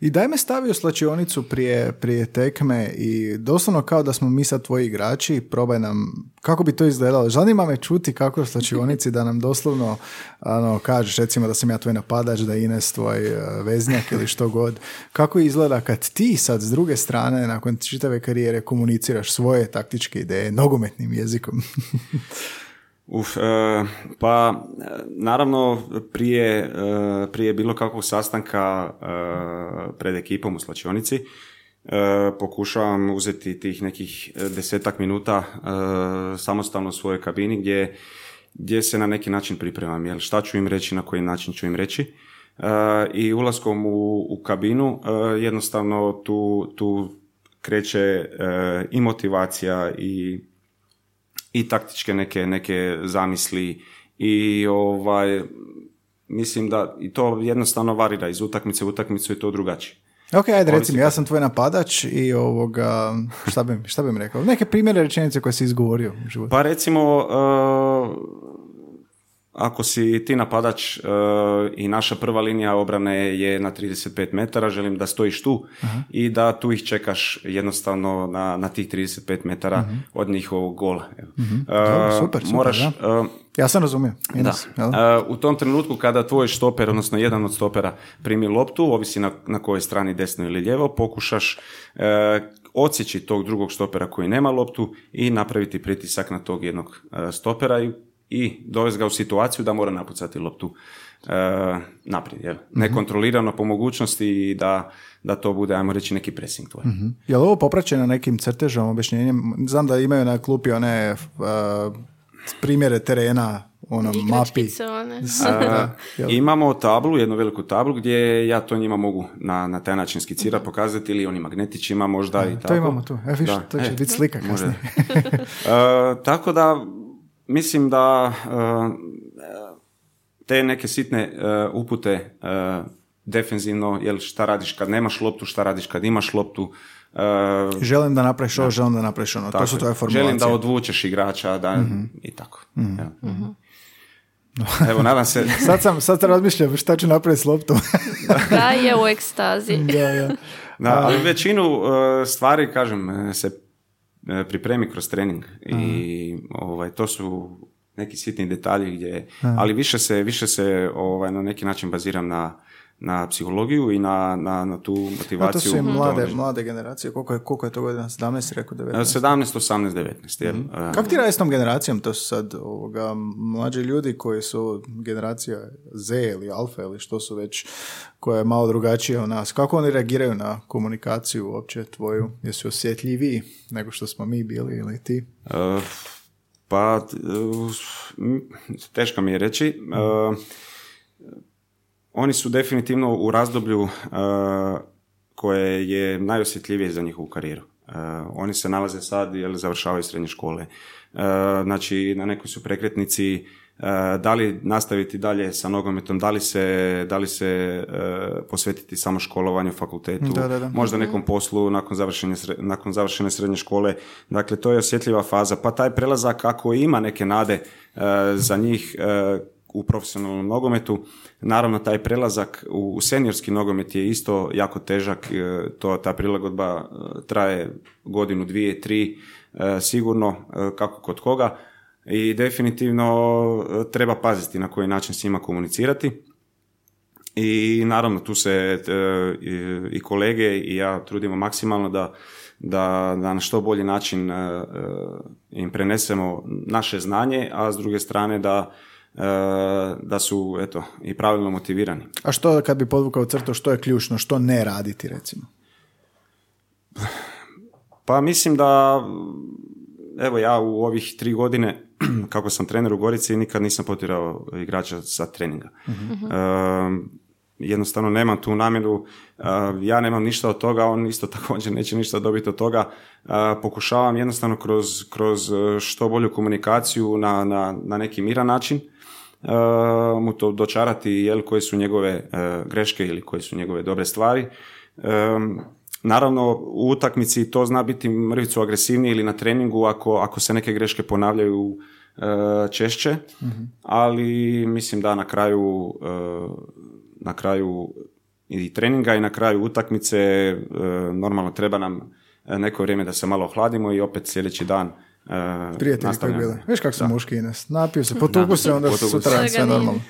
[0.00, 4.62] I daj me stavio slačionicu prije, prije tekme i doslovno kao da smo mi sad
[4.62, 5.96] tvoji igrači, probaj nam,
[6.40, 7.30] kako bi to izgledalo?
[7.30, 9.96] Zanima me čuti kako je u slačionici da nam doslovno
[10.42, 14.26] ano, kažeš recimo da sam ja tvoj napadač, da je Ines tvoj uh, veznjak ili
[14.26, 14.80] što god.
[15.12, 20.52] Kako izgleda kad ti sad s druge strane nakon čitave karijere komuniciraš svoje taktičke ideje
[20.52, 21.62] nogometnim jezikom?
[23.06, 23.40] Uf, e,
[24.18, 25.82] pa e, naravno
[26.12, 26.68] prije, e,
[27.32, 28.92] prije bilo kakvog sastanka
[29.98, 31.20] pred ekipom u slačionici
[32.38, 35.44] pokušavam uzeti tih nekih desetak minuta
[36.38, 37.96] samostalno u svojoj kabini gdje,
[38.54, 40.06] gdje se na neki način pripremam.
[40.06, 42.14] Jel, šta ću im reći, na koji način ću im reći.
[43.14, 45.00] I ulaskom u, u kabinu
[45.40, 47.10] jednostavno tu, tu
[47.60, 48.28] kreće
[48.90, 50.40] i motivacija i
[51.52, 53.82] i taktičke neke, neke zamisli
[54.18, 55.42] i ovaj,
[56.28, 59.96] mislim da i to jednostavno varira iz utakmice u utakmicu i to drugačije.
[60.32, 63.14] Ok, ajde recimo, ja sam tvoj napadač i ovoga,
[63.46, 64.44] šta bi, šta bi mi rekao?
[64.44, 66.50] Neke primjere rečenice koje si izgovorio u životu.
[66.50, 68.51] Pa recimo, uh,
[69.52, 71.04] ako si ti napadač uh,
[71.76, 75.64] i naša prva linija obrane je na 35 metara, želim da stojiš tu
[76.10, 81.04] i da tu ih čekaš jednostavno na, na tih 35 metara uh od njihovog gola.
[81.28, 81.34] Uh,
[82.20, 82.78] super, super, moraš,
[83.56, 84.12] ja sam razumio.
[84.34, 85.24] Da.
[85.28, 89.58] u tom trenutku kada tvoj štoper, odnosno jedan od stopera primi loptu, ovisi na, na
[89.58, 91.58] kojoj strani desno ili lijevo, pokušaš
[92.74, 97.92] odsjeći tog drugog stopera koji nema loptu i napraviti pritisak na tog jednog stopera i
[98.32, 100.74] i dovesti ga u situaciju da mora napucati loptu
[101.26, 101.32] e,
[102.04, 102.44] naprijed.
[102.44, 102.54] Jel?
[102.54, 102.80] Mhm.
[102.80, 104.90] Nekontrolirano po mogućnosti i da,
[105.22, 106.84] da to bude, ajmo reći, neki pressing tvoj.
[106.84, 109.54] mm Je li ovo popraćeno nekim crtežom, objašnjenjem?
[109.68, 111.16] Znam da imaju na klupi one e,
[112.60, 114.68] primjere terena onom mapi.
[116.28, 120.64] imamo tablu, jednu veliku tablu gdje ja to njima mogu na, na taj način skicirati,
[120.64, 122.68] pokazati ili oni magnetićima možda i tako.
[122.68, 124.74] To imamo tu, e, viš, to će e, biti slika kasnije.
[126.24, 126.86] tako da
[127.52, 128.94] mislim da uh,
[130.46, 132.86] te neke sitne uh, upute uh,
[133.24, 136.72] defenzivno, jel šta radiš kad nemaš loptu, šta radiš kad imaš loptu.
[137.80, 139.52] želim da napraviš ovo, želim da napraviš ono.
[139.52, 140.24] to su tvoje formulacije.
[140.24, 142.04] Želim da odvučeš igrača da, mhm.
[142.22, 142.64] i tako.
[142.76, 142.98] mm
[144.90, 145.44] Evo, nadam se.
[145.66, 147.76] sad sam, sad razmišljam šta ću napraviti s loptom.
[148.50, 149.76] da, je u ekstazi.
[149.76, 150.26] da,
[150.78, 151.00] da.
[151.02, 151.80] ali većinu
[152.26, 153.71] stvari, kažem, se E,
[154.48, 155.44] pripremi kroz trening.
[155.60, 157.56] I ovaj, to su
[157.96, 162.58] neki sitni detalji gdje, ali više se, više se ovaj, na neki način baziram na,
[163.04, 165.48] na psihologiju i na, na, na tu motivaciju.
[165.48, 168.04] A to su i mlade, mlade generacije, koliko je, koliko je to godina?
[168.04, 169.20] 17, rekao 19?
[169.20, 170.44] 17, 18, 19.
[170.44, 170.56] Jel?
[170.56, 170.92] Mm.
[170.94, 172.00] Kako ti radi s tom generacijom?
[172.00, 175.58] To su sad ovoga, mlađi ljudi koji su generacija
[175.92, 177.66] Z ili Alfa ili što su već,
[178.20, 179.52] koja je malo drugačija od nas.
[179.52, 182.30] Kako oni reagiraju na komunikaciju uopće tvoju?
[182.42, 185.24] Jesu osjetljiviji nego što smo mi bili ili ti?
[185.44, 185.82] Uh,
[186.68, 187.72] pa, uh,
[188.92, 189.80] teško mi je reći.
[190.30, 190.36] Uh,
[192.12, 193.88] oni su definitivno u razdoblju uh,
[195.34, 197.62] koje je najosjetljivije za njihovu karijeru.
[197.62, 197.94] Uh,
[198.34, 200.66] oni se nalaze sad jer završavaju srednje škole.
[201.12, 201.20] Uh,
[201.62, 203.46] znači na nekoj su prekretnici
[204.18, 207.84] da li nastaviti dalje sa nogometom, da li se, da li se
[208.50, 210.68] posvetiti samo školovanju, fakultetu, da, da, da.
[210.68, 213.94] možda nekom poslu nakon, završenja, nakon završene srednje škole.
[214.30, 215.56] Dakle, to je osjetljiva faza.
[215.56, 217.62] Pa taj prelazak, ako ima neke nade
[218.34, 218.96] za njih,
[219.72, 221.04] u profesionalnom nogometu.
[221.42, 225.32] Naravno, taj prelazak u seniorski nogomet je isto jako težak.
[225.32, 227.74] E, to, ta prilagodba e, traje
[228.04, 229.18] godinu, dvije, tri,
[229.54, 230.36] e, sigurno,
[230.76, 231.58] kako kod koga.
[232.06, 236.10] I definitivno treba paziti na koji način s njima komunicirati.
[237.34, 238.82] I naravno, tu se
[239.90, 242.14] i kolege i ja trudimo maksimalno da
[242.58, 244.30] da, da na što bolji način
[245.50, 248.74] im prenesemo naše znanje, a s druge strane da
[250.02, 252.04] da su eto, i pravilno motivirani.
[252.22, 255.46] A što kad bi podvukao crto, što je ključno, što ne raditi recimo?
[258.04, 259.02] Pa mislim da
[260.18, 261.86] evo ja u ovih tri godine
[262.32, 265.68] kako sam trener u Gorici nikad nisam potirao igrača sa treninga.
[265.86, 267.22] uh
[267.62, 269.06] jednostavno nemam tu namjeru,
[269.82, 272.90] ja nemam ništa od toga, on isto također neće ništa dobiti od toga.
[273.62, 275.50] Pokušavam jednostavno kroz, kroz
[275.80, 278.80] što bolju komunikaciju na, na, na neki miran način
[280.20, 282.22] mu to dočarati jel, koje su njegove e,
[282.66, 284.46] greške ili koje su njegove dobre stvari.
[286.02, 290.72] naravno u utakmici to zna biti mrvicu agresivniji ili na treningu ako, ako se neke
[290.72, 291.78] greške ponavljaju
[292.16, 292.22] e,
[292.70, 293.16] češće,
[293.82, 296.06] ali mislim da na kraju e,
[297.20, 297.94] na kraju
[298.48, 300.56] i treninga i na kraju utakmice e,
[301.12, 302.12] normalno treba nam
[302.46, 304.92] neko vrijeme da se malo ohladimo i opet sljedeći dan
[305.26, 306.54] e, Prijatelji koji bili.
[306.68, 307.68] Viš kako su muški Ines.
[307.68, 309.10] Napiju se, potuku se, onda Potuku se.
[309.10, 310.00] sutra sve normalno.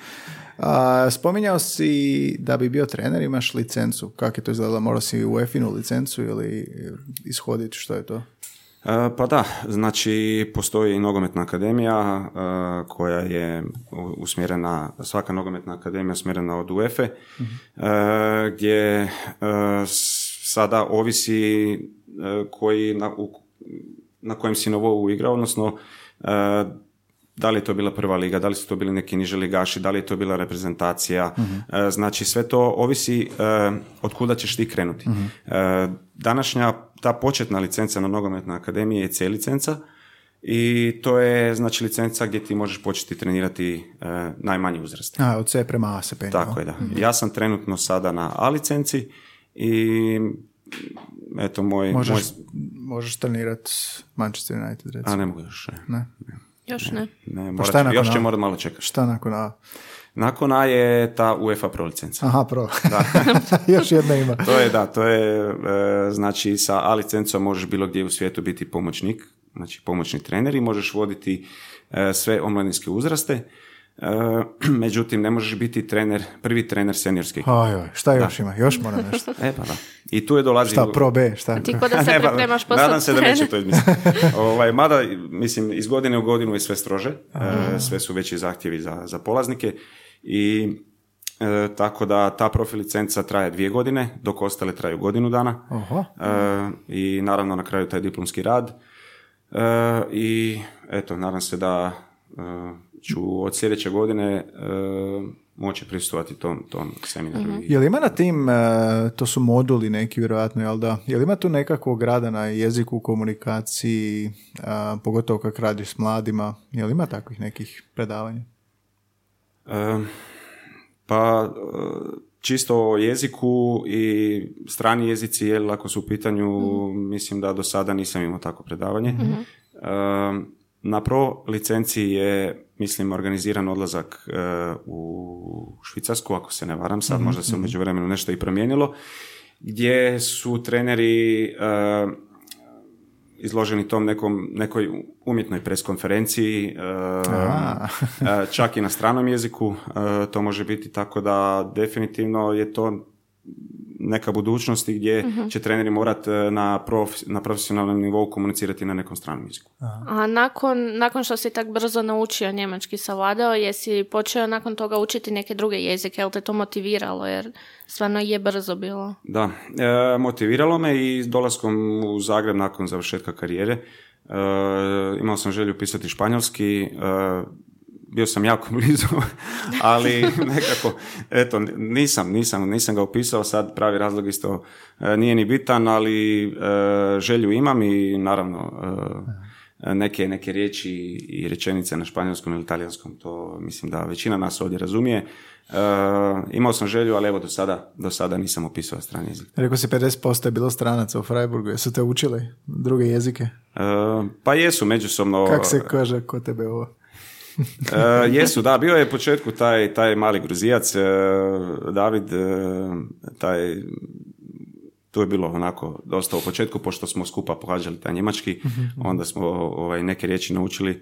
[0.57, 1.91] A, spominjao si
[2.39, 4.09] da bi bio trener, imaš licencu.
[4.09, 4.79] Kako je to izgledalo?
[4.79, 6.67] Morao si u EFIN-u licencu ili
[7.25, 8.15] ishoditi što je to?
[8.15, 8.21] E,
[9.17, 10.11] Pa da, znači
[10.53, 12.29] postoji nogometna akademija e,
[12.87, 13.63] koja je
[14.17, 17.09] usmjerena, svaka nogometna akademija je usmjerena od UEFA, e,
[18.49, 19.09] gdje e,
[19.85, 21.79] s- sada ovisi
[22.51, 23.41] koji na, u,
[24.23, 25.77] na kojem si nivou igrao, odnosno
[26.19, 26.65] e,
[27.35, 29.79] da li je to bila prva liga, da li su to bili neki niži ligaši,
[29.79, 31.35] da li je to bila reprezentacija.
[31.37, 33.27] E, Znači sve to ovisi e,
[34.01, 35.05] od kuda ćeš ti krenuti.
[35.45, 39.77] E, Današnja ta početna licenca na nogometnoj akademiji je C licenca
[40.41, 45.19] i to je znači licenca gdje ti možeš početi trenirati e, najmanji uzrast.
[45.19, 46.31] A, od C prema A se penje.
[46.31, 46.75] Tako je, da.
[46.97, 49.09] Ja sam trenutno sada na A licenci
[49.55, 50.19] i
[51.39, 51.91] eto moj...
[51.91, 52.21] Možeš, moj
[52.83, 53.71] možeš trenirati
[54.15, 55.13] Manchester United, recimo.
[55.13, 55.67] a ne mogu još.
[55.87, 56.05] Ne, Ne?
[56.67, 57.07] Još ne.
[57.25, 58.21] ne Pa šta je ću- nakon još će A?
[58.21, 58.81] morat malo čekati.
[58.81, 59.51] Šta nakon A?
[60.15, 62.25] Nakon A je ta UEFA Pro licenca.
[62.25, 62.67] Aha, pro.
[63.75, 64.35] Još jedna ima.
[64.35, 65.53] To je, da, to je, e,
[66.11, 69.23] znači sa A licencom možeš bilo gdje u svijetu biti pomoćnik,
[69.53, 71.47] znači pomoćni trener i možeš voditi
[71.91, 73.49] e, sve omladinske uzraste,
[73.97, 74.07] E,
[74.83, 77.51] međutim ne možeš biti trener, prvi trener seniorske ekipe.
[77.51, 78.55] Oj, šta još ima?
[78.55, 79.31] Još mora nešto.
[79.41, 79.73] E pa da.
[80.11, 80.71] I tu je dolazi...
[80.71, 81.59] Šta, pro B, šta?
[81.59, 83.99] Ti ko da se pa, pripremaš postati Nadam se da neće to izmisliti.
[84.37, 88.79] ovaj, mada, mislim, iz godine u godinu je sve strože, e, sve su veći zahtjevi
[88.79, 89.75] za, za polaznike
[90.23, 90.71] i
[91.39, 95.67] e, tako da ta profil licenca traje dvije godine, dok ostale traju godinu dana.
[95.69, 95.99] Oho.
[95.99, 96.05] E,
[96.87, 98.79] I naravno na kraju taj diplomski rad.
[99.51, 99.59] E,
[100.11, 101.91] I eto, nadam se da
[103.03, 104.43] ću od sljedeće godine e,
[105.55, 107.51] moći prisustvovati tom, tom seminaru.
[107.53, 108.53] i- Je li ima na tim, e,
[109.09, 110.97] to su moduli neki vjerojatno, jel da?
[111.07, 116.55] Je li ima tu nekakvog rada na jeziku, komunikaciji, a, pogotovo kad radiš s mladima?
[116.71, 118.41] Je li ima takvih nekih predavanja?
[119.65, 119.99] E,
[121.05, 121.59] Pa, e,
[122.39, 123.47] čisto o jeziku
[123.87, 124.03] i
[124.67, 126.49] strani jezici, jel, ako su u pitanju,
[126.89, 129.09] mislim da do sada nisam imao tako predavanje.
[129.09, 134.33] E, Na pro licenci je, mislim, organiziran odlazak e,
[134.85, 138.93] u Švicarsku, ako se ne varam sad, možda se u međuvremenu nešto i promijenilo,
[139.59, 141.53] gdje su treneri e,
[143.37, 144.89] izloženi tom nekom, nekoj
[145.25, 146.75] umjetnoj preskonferenciji, e,
[148.51, 149.75] čak i na stranom jeziku
[150.31, 153.13] to može biti, tako da definitivno je to
[154.03, 159.45] neka budućnost gdje će treneri morati na, prof- na profesionalnom nivou komunicirati na nekom stranom
[159.45, 159.71] jeziku.
[160.07, 165.31] A nakon, nakon što si tak brzo naučio njemački savladao, jesi počeo nakon toga učiti
[165.31, 167.51] neke druge jezike, jel te to motiviralo, jer
[167.87, 169.15] stvarno je brzo bilo.
[169.23, 169.49] Da,
[170.13, 173.73] e, motiviralo me i dolaskom u Zagreb nakon završetka karijere.
[173.73, 173.81] E,
[175.19, 176.87] imao sam želju pisati španjolski, e,
[178.15, 179.07] bio sam jako blizu,
[179.81, 180.99] ali nekako,
[181.29, 184.63] eto, nisam, nisam, nisam ga upisao, sad pravi razlog isto
[184.99, 186.51] e, nije ni bitan, ali e,
[187.19, 188.71] želju imam i naravno
[189.83, 190.91] e, neke, neke riječi
[191.29, 195.17] i rečenice na španjolskom ili talijanskom, to mislim da većina nas ovdje razumije.
[195.17, 195.75] E,
[196.51, 199.47] imao sam želju, ali evo do sada, do sada nisam upisao strani jezik.
[199.55, 203.43] Rekao si 50% je bilo stranaca u Freiburgu, jesu te učili druge jezike?
[203.43, 203.79] E,
[204.43, 205.45] pa jesu međusobno...
[205.49, 207.02] Kako se kaže kod tebe ovo?
[207.93, 210.99] E, jesu, da, bio je u početku taj, taj mali gruzijac, e,
[211.91, 212.37] David, e,
[213.37, 213.75] taj,
[215.11, 218.61] tu je bilo onako dosta u početku, pošto smo skupa pohađali taj njemački,
[218.97, 221.01] onda smo ovaj, neke riječi naučili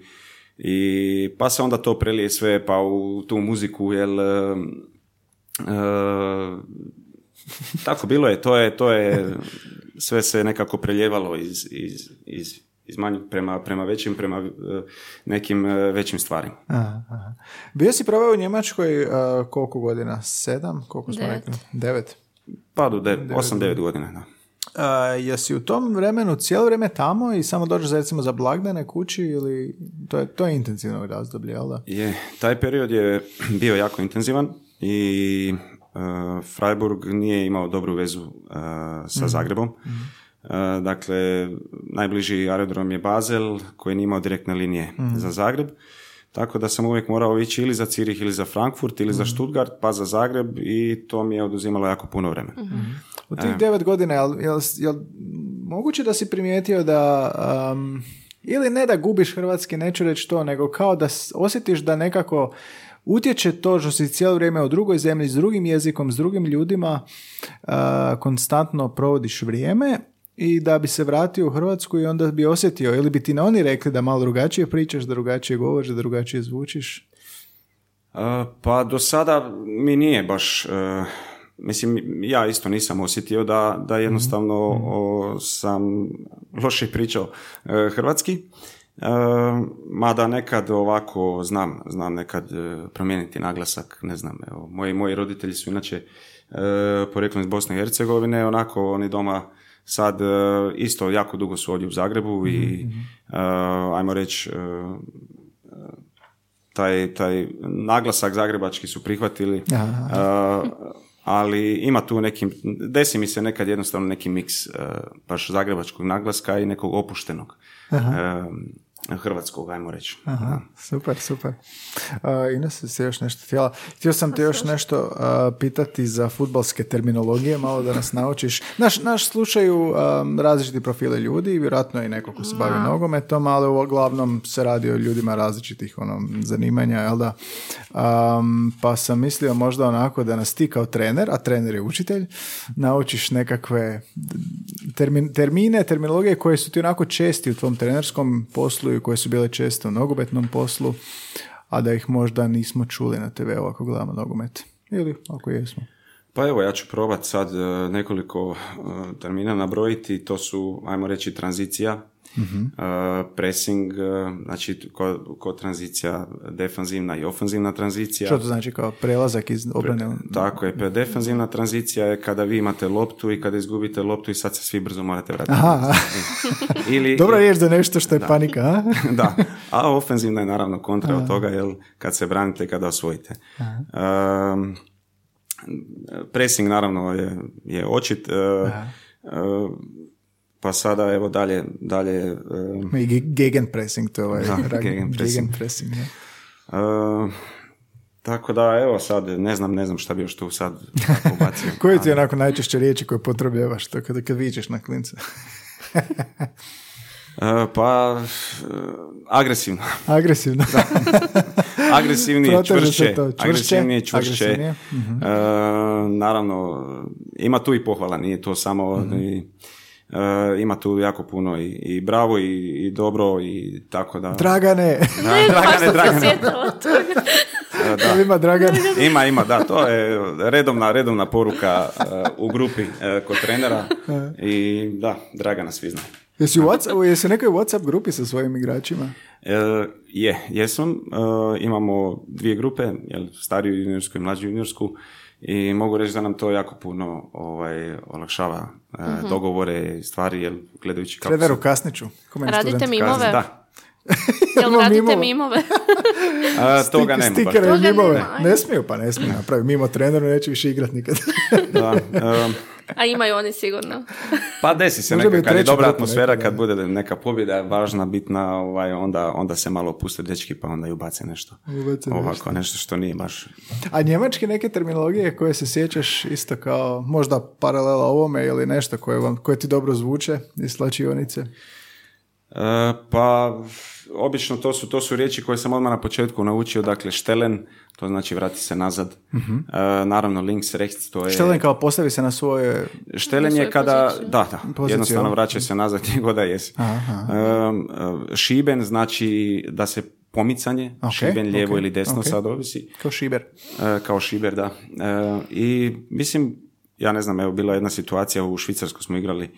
[0.58, 4.56] i pa se onda to prelije sve pa u tu muziku, jel, e,
[5.58, 5.74] e,
[7.84, 9.34] tako bilo je, to je, to je,
[9.98, 12.54] sve se nekako preljevalo iz, iz, iz,
[12.86, 14.50] iz manjih prema, prema većim, prema e,
[15.24, 16.54] nekim e, većim stvarima.
[16.66, 17.34] Aha, aha.
[17.74, 20.22] Bio si proveo u Njemačkoj a, koliko godina?
[20.22, 20.84] Sedam?
[20.88, 21.46] Koliko smo Devet.
[21.46, 21.60] rekli?
[21.72, 22.16] Devet.
[22.74, 24.22] Pa do 8-9 godina, da.
[24.74, 28.86] A, jesi u tom vremenu cijelo vrijeme tamo i samo dođeš za, recimo za blagdane
[28.86, 29.76] kući ili
[30.08, 31.82] to je, to je intenzivno razdoblje, jel da?
[31.86, 33.20] Je, taj period je
[33.60, 34.48] bio jako intenzivan
[34.80, 35.54] i
[35.94, 35.98] e,
[36.42, 38.54] Freiburg nije imao dobru vezu e,
[39.08, 39.68] sa Zagrebom.
[39.68, 40.21] E,
[40.82, 41.48] dakle,
[41.82, 45.68] najbliži aerodrom je Basel koji nije imao direktne linije za Zagreb.
[46.32, 49.72] Tako da sam uvijek morao ići ili za Cirih ili za Frankfurt ili za Stuttgart
[49.80, 52.54] pa za Zagreb i to mi je oduzimalo jako puno vremena.
[53.28, 54.94] U tih devet godina, jel, jel, jel
[55.66, 57.32] moguće da si primijetio da,
[57.72, 58.02] um,
[58.42, 62.52] ili ne da gubiš hrvatski, neću reći to, nego kao da osjetiš da nekako
[63.04, 67.00] utječe to što si cijelo vrijeme u drugoj zemlji, s drugim jezikom, s drugim ljudima,
[67.62, 67.74] uh,
[68.20, 69.98] konstantno provodiš vrijeme
[70.36, 73.44] i da bi se vratio u Hrvatsku i onda bi osjetio, ili bi ti na
[73.44, 77.08] oni rekli da malo drugačije pričaš, da drugačije govoriš, da drugačije zvučiš.
[78.14, 78.20] Uh,
[78.62, 81.06] pa do sada mi nije baš, uh,
[81.58, 84.54] mislim, ja isto nisam osjetio da, da jednostavno
[84.84, 86.08] o, sam
[86.62, 88.42] loše pričao uh, hrvatski.
[88.96, 89.08] Uh,
[89.90, 92.50] mada nekad ovako znam, znam nekad
[92.94, 96.02] promijeniti naglasak, ne znam, evo, moji, moji roditelji su inače
[96.50, 96.56] uh,
[97.14, 99.50] poreklom iz Bosne i Hercegovine, onako oni doma
[99.84, 100.28] sad uh,
[100.76, 102.86] isto jako dugo su ovdje u Zagrebu i
[103.32, 104.96] uh, ajmo reći uh,
[106.72, 110.62] taj, taj naglasak zagrebački su prihvatili, Aha.
[110.62, 110.70] uh,
[111.24, 112.46] ali ima tu neki,
[112.88, 114.72] desi mi se nekad jednostavno neki miks uh,
[115.28, 117.56] baš zagrebačkog naglaska i nekog opuštenog.
[117.90, 118.72] Um,
[119.08, 120.18] hrvatskog, ajmo reći.
[120.24, 121.52] Aha, super, super.
[122.12, 123.72] Uh, Ines, si još nešto htjela?
[123.96, 128.62] Htio sam te još nešto uh, pitati za futbalske terminologije, malo da nas naučiš.
[128.78, 133.68] Naš, naš slušaju um, različiti profile ljudi, vjerojatno i neko ko se bavi nogometom, ali
[133.68, 137.34] uglavnom se radi o ljudima različitih ono, zanimanja, jel da?
[138.38, 142.26] Um, pa sam mislio možda onako da nas ti kao trener, a trener je učitelj,
[142.76, 144.02] naučiš nekakve
[144.94, 149.28] termin, termine, terminologije koje su ti onako česti u tvom trenerskom poslu i koje su
[149.28, 150.94] bile česte u nogometnom poslu,
[151.68, 154.64] a da ih možda nismo čuli na TV-u ako gledamo nogomet.
[154.90, 155.82] Ili ako jesmo.
[156.32, 160.24] Pa evo, ja ću probati sad e, nekoliko e, termina nabrojiti.
[160.24, 162.02] To su, ajmo reći, tranzicija,
[162.38, 162.82] e,
[163.36, 163.96] pressing, e,
[164.44, 165.02] znači ko,
[165.38, 168.26] ko tranzicija defanzivna i ofanzivna tranzicija.
[168.26, 170.08] Što to znači kao prelazak iz obrane?
[170.08, 174.30] u- Tako je, pa defanzivna tranzicija je kada vi imate loptu i kada izgubite loptu
[174.30, 175.52] i sad se svi brzo morate vratiti.
[175.54, 175.92] Aha,
[176.90, 178.82] Ili, dobra riječ za nešto što je panika, a?
[179.12, 179.36] da,
[179.70, 181.68] a ofenzivna je naravno kontra od toga, jel,
[181.98, 183.34] kad se branite, kada osvojite.
[184.54, 184.76] Um,
[186.32, 188.70] pressing naravno je, je očit, uh,
[189.24, 189.70] uh,
[190.62, 192.38] pa sada evo dalje, dalje uh,
[192.94, 195.18] I ge- gegenpressing, to je ovaj Da, gegenpressing.
[195.40, 196.78] gegenpressing, da.
[196.78, 197.30] uh,
[198.22, 201.70] tako da evo sad, ne znam, ne znam šta bi još tu sad tako ubacio.
[201.78, 205.16] Koje ti je onako najčešće riječi koje potrebljevaš to kada kad vičeš na klinca?
[207.34, 207.42] Uh,
[207.74, 208.22] pa, uh,
[209.28, 209.82] agresivno.
[210.06, 210.64] Agresivno.
[211.92, 213.14] Agresivnije, čvršće.
[213.14, 214.44] čvršće, Agresivnije, čvršće.
[214.44, 214.74] agresivnije.
[215.22, 215.28] E,
[216.10, 216.86] naravno,
[217.34, 218.96] ima tu i pohvala, nije to samo...
[218.98, 219.14] Mhm.
[219.14, 219.50] i,
[220.12, 224.30] e, ima tu jako puno i, i bravo i, i dobro i tako da...
[224.30, 226.38] Dragane, Da, Ne, Dragane, Dragane.
[226.82, 227.20] toga.
[227.84, 228.22] E, da.
[228.22, 228.78] Ima Dragane.
[229.06, 232.02] Ima, ima, da, to je redovna, redovna poruka e,
[232.38, 233.84] u grupi e, kod trenera
[234.38, 236.06] i da, Dragana svi znaju.
[236.38, 239.10] Jesi u WhatsApp, jesi u nekoj WhatsApp grupi sa svojim igračima?
[239.42, 239.54] E,
[240.08, 240.90] je, jesam.
[240.90, 240.96] E,
[241.60, 244.96] imamo dvije grupe, jel, stariju juniorsku i mlađu juniorsku
[245.42, 248.68] i mogu reći da nam to jako puno ovaj, olakšava
[248.98, 252.06] e, dogovore i stvari, jel, gledajući kako Treneru se Kasniću.
[252.34, 253.12] Radite mimove?
[253.12, 253.32] kazni.
[253.32, 253.66] Da,
[254.60, 255.16] Jel radite mimove.
[255.16, 255.56] mimove?
[256.60, 257.34] A, toga nema.
[257.34, 258.24] Stikere i Toga mimove.
[258.40, 259.66] Ne smiju, pa ne smiju napraviti.
[259.66, 261.16] Mimo treneru neće više igrat nikad.
[261.72, 262.52] Da, e,
[262.96, 264.02] A imaju oni sigurno.
[264.62, 268.06] pa desi se Može neka, biti kad je dobra atmosfera, kad bude neka pobjeda važna,
[268.06, 271.56] bitna, ovaj, onda, onda se malo opuste dečki pa onda i ubace nešto.
[271.82, 273.48] Ubace Ovako, nešto što nije baš
[273.90, 279.18] A njemačke neke terminologije koje se sjećaš isto kao možda paralela ovome ili nešto koje,
[279.18, 281.44] vam, koje ti dobro zvuče iz slačionice?
[282.50, 283.58] E, pa,
[284.14, 287.66] obično to su, to su riječi koje sam odmah na početku naučio, dakle štelen,
[287.96, 289.16] to znači vrati se nazad.
[289.32, 291.32] E, naravno, links, rechts, to je...
[291.32, 292.86] Štelen kao postavi se na svoje...
[293.14, 294.28] Štelen je kada, poziciju.
[294.28, 296.72] da, da, Poziciju, jednostavno vraća se nazad gdje god da jesi.
[296.76, 297.26] Aha.
[297.28, 302.26] Uh, šiben znači da se pomicanje, Ok, šiben lijevo ok, ili desno, ok.
[302.26, 302.88] sad ovisi.
[303.02, 303.42] Kao šiber.
[303.42, 304.70] E, kao šiber, da.
[305.50, 306.56] I mislim,
[306.98, 309.50] ja ne znam, evo bila je jedna situacija u Švicarsku smo igrali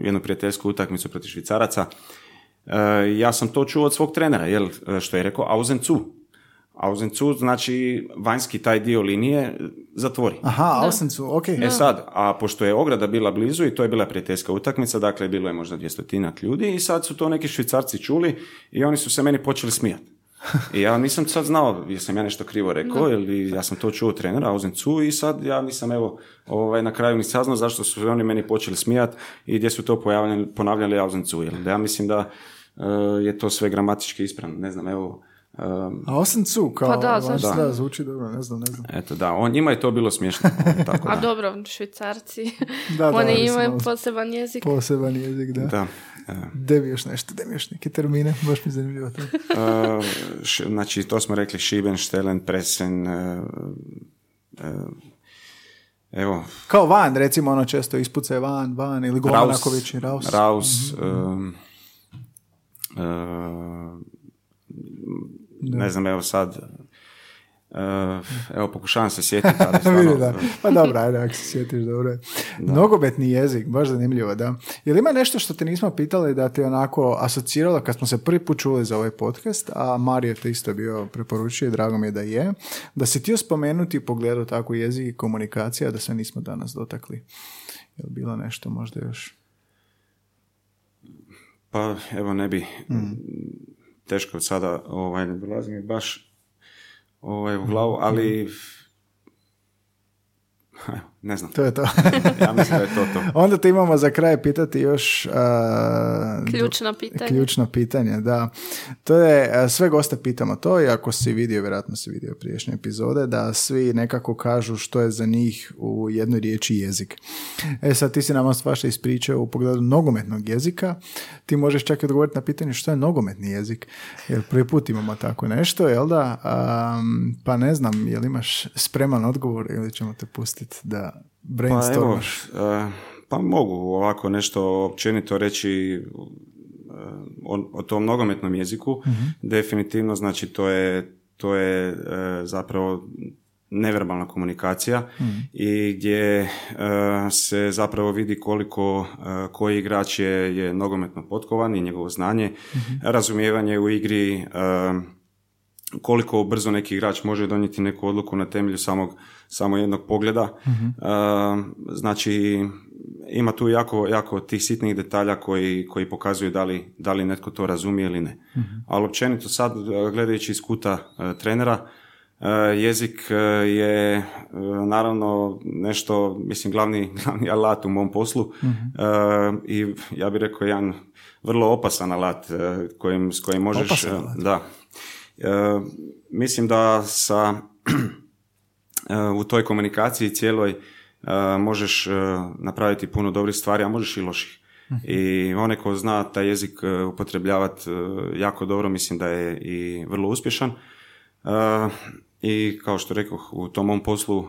[0.00, 1.86] jednu prijateljsku utakmicu protiv Švicaraca.
[3.16, 4.68] Ja sam to čuo od svog trenera, jel,
[5.00, 6.14] što je rekao auzen zu.
[6.74, 9.58] Auzen zu znači vanjski taj dio linije
[9.94, 10.36] zatvori.
[10.42, 11.48] Aha, Ausencu, ok.
[11.48, 15.28] E sad, a pošto je ograda bila blizu i to je bila prijateljska utakmica, dakle
[15.28, 18.36] bilo je možda dvjestotinat ljudi i sad su to neki švicarci čuli
[18.70, 20.14] i oni su se meni počeli smijati.
[20.74, 24.08] I ja nisam sad znao, jesam ja nešto krivo rekao ili ja sam to čuo
[24.08, 28.08] od trenera Auzencu i sad ja nisam evo ovaj, na kraju ni saznao zašto su
[28.08, 29.16] oni meni počeli smijati
[29.46, 31.42] i gdje su to pojavljali, ponavljali Auzencu.
[31.42, 32.30] Jer ja mislim da
[32.76, 32.84] e,
[33.22, 34.58] je to sve gramatički ispravno.
[34.58, 35.22] Ne znam, evo,
[35.58, 37.54] Um, A osam cu, kao, Pa da, da, zašto?
[37.56, 38.84] da, zvuči dobro, ne znam, ne znam.
[38.88, 40.50] eto, da, on, njima je to bilo smiješno.
[40.86, 41.20] Tako A da.
[41.20, 42.50] dobro, švicarci.
[42.98, 44.64] Da, da, Oni imaju poseban jezik.
[44.64, 45.66] Poseban jezik, da.
[45.66, 45.86] Da.
[46.28, 49.22] e, De mi još nešto, de mi još neke termine, baš mi je zanimljivo to.
[49.98, 50.04] Uh,
[50.42, 53.42] š- znači, to smo rekli Šiben, Štelen, Presen, uh,
[54.52, 54.64] uh,
[56.12, 60.30] evo, Kao van, recimo ono često ispucaj van, van, ili Govanaković i Raus.
[60.30, 61.54] Raus, um,
[65.72, 66.58] uh, ne znam, evo sad,
[67.70, 67.78] uh,
[68.54, 70.34] evo pokušavam se sjetiti, ali stvarno, da.
[70.62, 72.20] Pa dobro, ajde, ako se sjetiš, dobro je.
[72.58, 74.54] Nogometni jezik, baš zanimljivo, da.
[74.84, 78.24] Jel ima nešto što te nismo pitali da ti je onako asociralo kad smo se
[78.24, 82.06] prvi put čuli za ovaj podcast, a Mario te isto bio preporučio i drago mi
[82.06, 82.52] je da je,
[82.94, 87.24] da si htio spomenuti pogledu tako jezik i komunikacija, da se nismo danas dotakli.
[87.96, 89.38] Jel bilo nešto možda još?
[91.70, 93.12] Pa evo ne bi Mm.
[94.06, 96.34] Teško sada ovaj, ne dolazi mi baš
[97.20, 98.48] ovaj, u glavu, ali
[101.24, 101.52] ne znam.
[101.52, 101.82] To je to.
[102.40, 103.22] Ja mislim da je to to.
[103.44, 107.28] Onda te imamo za kraj pitati još a, Ključno pitanje.
[107.28, 108.50] Ključno pitanje, da.
[109.04, 113.26] To je, sve goste pitamo to i ako si vidio, vjerojatno si vidio priješnje epizode,
[113.26, 117.16] da svi nekako kažu što je za njih u jednoj riječi jezik.
[117.82, 120.94] E sad ti si nama svašta ispričao u pogledu nogometnog jezika.
[121.46, 123.86] Ti možeš čak i odgovoriti na pitanje što je nogometni jezik.
[124.28, 126.38] Jer prvi put imamo tako nešto, jel da?
[126.42, 131.56] Am, pa ne znam, jel imaš spreman odgovor ili ćemo te pustiti da Pa evo,
[131.56, 132.44] brainstormaš?
[132.44, 132.48] e,
[133.28, 136.00] pa mogu ovako nešto općenito reći e,
[137.44, 139.02] o, o tom nogometnom jeziku.
[139.42, 141.96] Definitivno, znači to je, to je e,
[142.44, 143.08] zapravo
[143.70, 145.08] neverbalna komunikacija
[145.52, 146.50] i gdje
[147.30, 149.06] se zapravo vidi koliko
[149.52, 152.52] koji igrač je, je nogometno potkovan i njegovo znanje,
[153.02, 154.46] razumijevanje u igri,
[156.02, 159.16] koliko brzo neki igrač može donijeti neku odluku na temelju samog,
[159.54, 160.42] samo jednog pogleda.
[160.42, 160.70] E,
[161.88, 162.64] znači,
[163.28, 167.50] ima tu jako, jako tih sitnih detalja koji, koji pokazuju da li, da li netko
[167.50, 168.38] to razumije ili ne.
[168.86, 171.86] Ali općenito sad, e, gledajući iz kuta e, trenera,
[172.40, 173.30] e, jezik
[173.66, 174.22] je
[174.86, 178.66] naravno nešto, mislim, glavni, glavni alat u mom poslu E,
[179.64, 180.94] i ja bih rekao jedan
[181.42, 182.46] vrlo opasan alat
[182.98, 183.90] kojim, s kojim možeš...
[183.90, 184.36] Opasan alat.
[184.38, 184.60] Da.
[186.30, 187.54] Mislim da sa
[189.36, 190.76] u toj komunikaciji cijeloj e,
[191.58, 192.10] možeš e,
[192.58, 194.58] napraviti puno dobrih stvari, a možeš i loših.
[195.04, 197.90] I onaj ko zna taj jezik e, upotrebljavati
[198.36, 200.72] jako dobro, mislim da je i vrlo uspješan.
[202.42, 204.48] I kao što rekoh, u tom mom poslu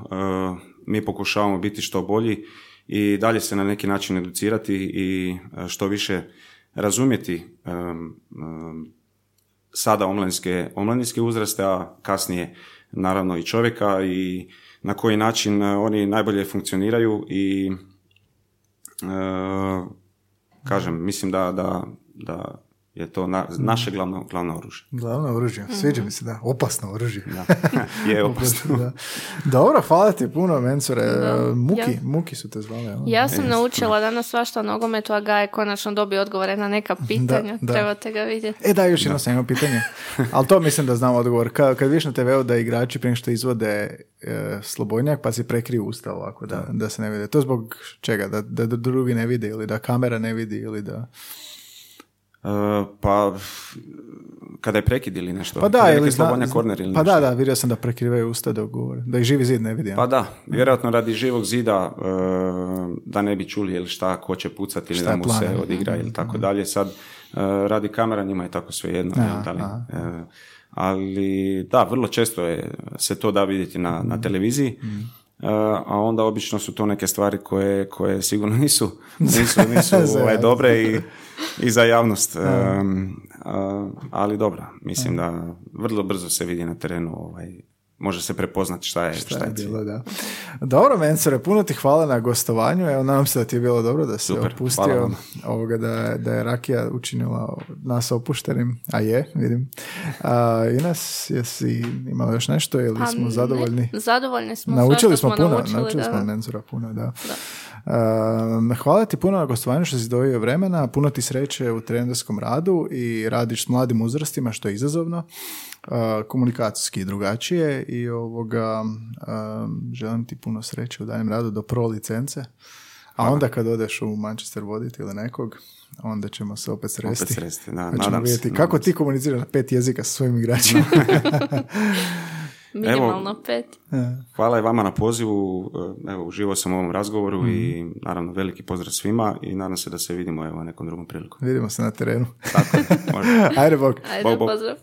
[0.87, 2.45] mi pokušavamo biti što bolji
[2.87, 5.37] i dalje se na neki način educirati i
[5.67, 6.21] što više
[6.73, 7.43] razumjeti
[9.73, 12.55] sada omladinske, omladinske uzraste, a kasnije
[12.91, 14.49] naravno i čovjeka i
[14.81, 17.71] na koji način e, oni najbolje funkcioniraju i
[19.01, 19.05] e,
[20.67, 21.83] kažem, mislim da, da,
[22.13, 22.64] da
[22.95, 24.85] je to na, naše glavno, glavno oružje.
[24.91, 27.23] Glavno oružje, sviđa mi se, da, opasno oružje.
[28.09, 28.77] Je opasno.
[28.77, 28.91] Da.
[29.45, 31.03] Dobro, hvala ti puno, Mencore.
[31.55, 32.83] Muki, Ja- muki su te zvali.
[32.83, 32.99] jel?
[33.07, 36.95] Ja sam naučila danas svašta o nogometu, a Ga je konačno dobio odgovore na neka
[36.97, 37.57] pitanja.
[37.61, 37.73] da.
[37.73, 38.59] Trebate ga vidjeti.
[38.63, 39.81] E da, još jedno sam imao pitanje.
[40.31, 41.49] Ali to mislim da znam odgovor.
[41.49, 43.89] Kad, kad vidiš na TV-u da igrači prije što izvode
[44.21, 47.27] e, slobodnjak, pa si prekriju usta ovako da, da se ne vide.
[47.27, 48.27] To zbog čega?
[48.27, 51.07] Da, da, da drugi ne vide ili da kamera ne vidi ili da...
[52.45, 52.47] E,
[53.01, 53.33] pa
[54.61, 55.59] kada je prekid ili nešto.
[55.59, 57.13] Pa da, ili zna- slobodnjak korner ili Pa nešto.
[57.13, 59.01] da, da, vidio sam da prekrivaju usta dok govore.
[59.05, 59.89] Da ih živi zid ne vidi.
[59.89, 59.95] jel?
[59.95, 62.01] Pa da, vjerojatno radi živog zida e,
[63.05, 65.49] da ne bi čuli ili šta, ko će pucati ili Šta da mu plan, se
[65.63, 66.65] odigra ili tako dalje.
[66.65, 66.91] Sad e,
[67.67, 69.13] radi kamera, njima je tako sve jedno.
[69.17, 69.61] Aha, da li,
[70.69, 74.79] ali da, vrlo često je, se to da vidjeti na, na televiziji.
[75.39, 75.47] E,
[75.85, 80.83] a onda obično su to neke stvari koje, koje sigurno nisu, nisu, nisu ovaj, dobre
[80.83, 80.99] i,
[81.59, 82.35] i za javnost.
[82.35, 82.39] E,
[83.41, 87.61] a, ali dobro, mislim da vrlo brzo se vidi na terenu ovaj,
[87.97, 90.03] može se prepoznati šta je, šta, Šta je bilo, da.
[90.61, 92.85] Dobro, Mencore, puno ti hvala na gostovanju.
[92.85, 95.09] Evo, nadam se da ti je bilo dobro da se Super, opustio
[95.45, 99.69] ovoga da, je- da je Rakija učinila nas opuštenim, a je, vidim.
[100.21, 103.89] A, Ines, jesi imala još nešto ili Pa smo ne, zadovoljni?
[103.93, 104.75] Zadovoljni smo.
[104.75, 106.09] Naučili svašta smo puno, naučili, naučili da.
[106.09, 107.03] smo od Menzura puno, da.
[107.05, 107.11] Um,
[108.83, 112.87] hvala ti puno na gostovanju što si dovio vremena, puno ti sreće u trenerskom radu
[112.91, 115.93] i radiš s mladim uzrastima što je izazovno, uh,
[116.27, 122.45] komunikacijski drugačije i ovoga um, želim ti puno sreće u daljem radu do pro licence.
[123.15, 125.57] A onda kad odeš u Manchester voditi ili nekog,
[126.03, 127.23] onda ćemo se opet sresti.
[127.23, 128.83] Opet sresti, da, Pa ćemo nadam se, nadam kako se.
[128.83, 130.83] ti komuniciraš na pet jezika sa svojim igračima.
[132.75, 133.65] Minimalno pet.
[134.35, 135.71] Hvala i vama na pozivu,
[136.07, 137.91] e, evo, uživao sam u ovom razgovoru i Mhm.
[137.97, 141.39] naravno veliki pozdrav svima i nadam se da se vidimo evo nekom drugom prilikom.
[141.41, 142.25] Vidimo se na terenu.
[142.53, 142.77] Tako
[143.13, 143.29] može.
[143.57, 143.95] Ajde, bok.
[144.11, 144.47] Ajde, Bog, bog.
[144.49, 144.75] pozdrav.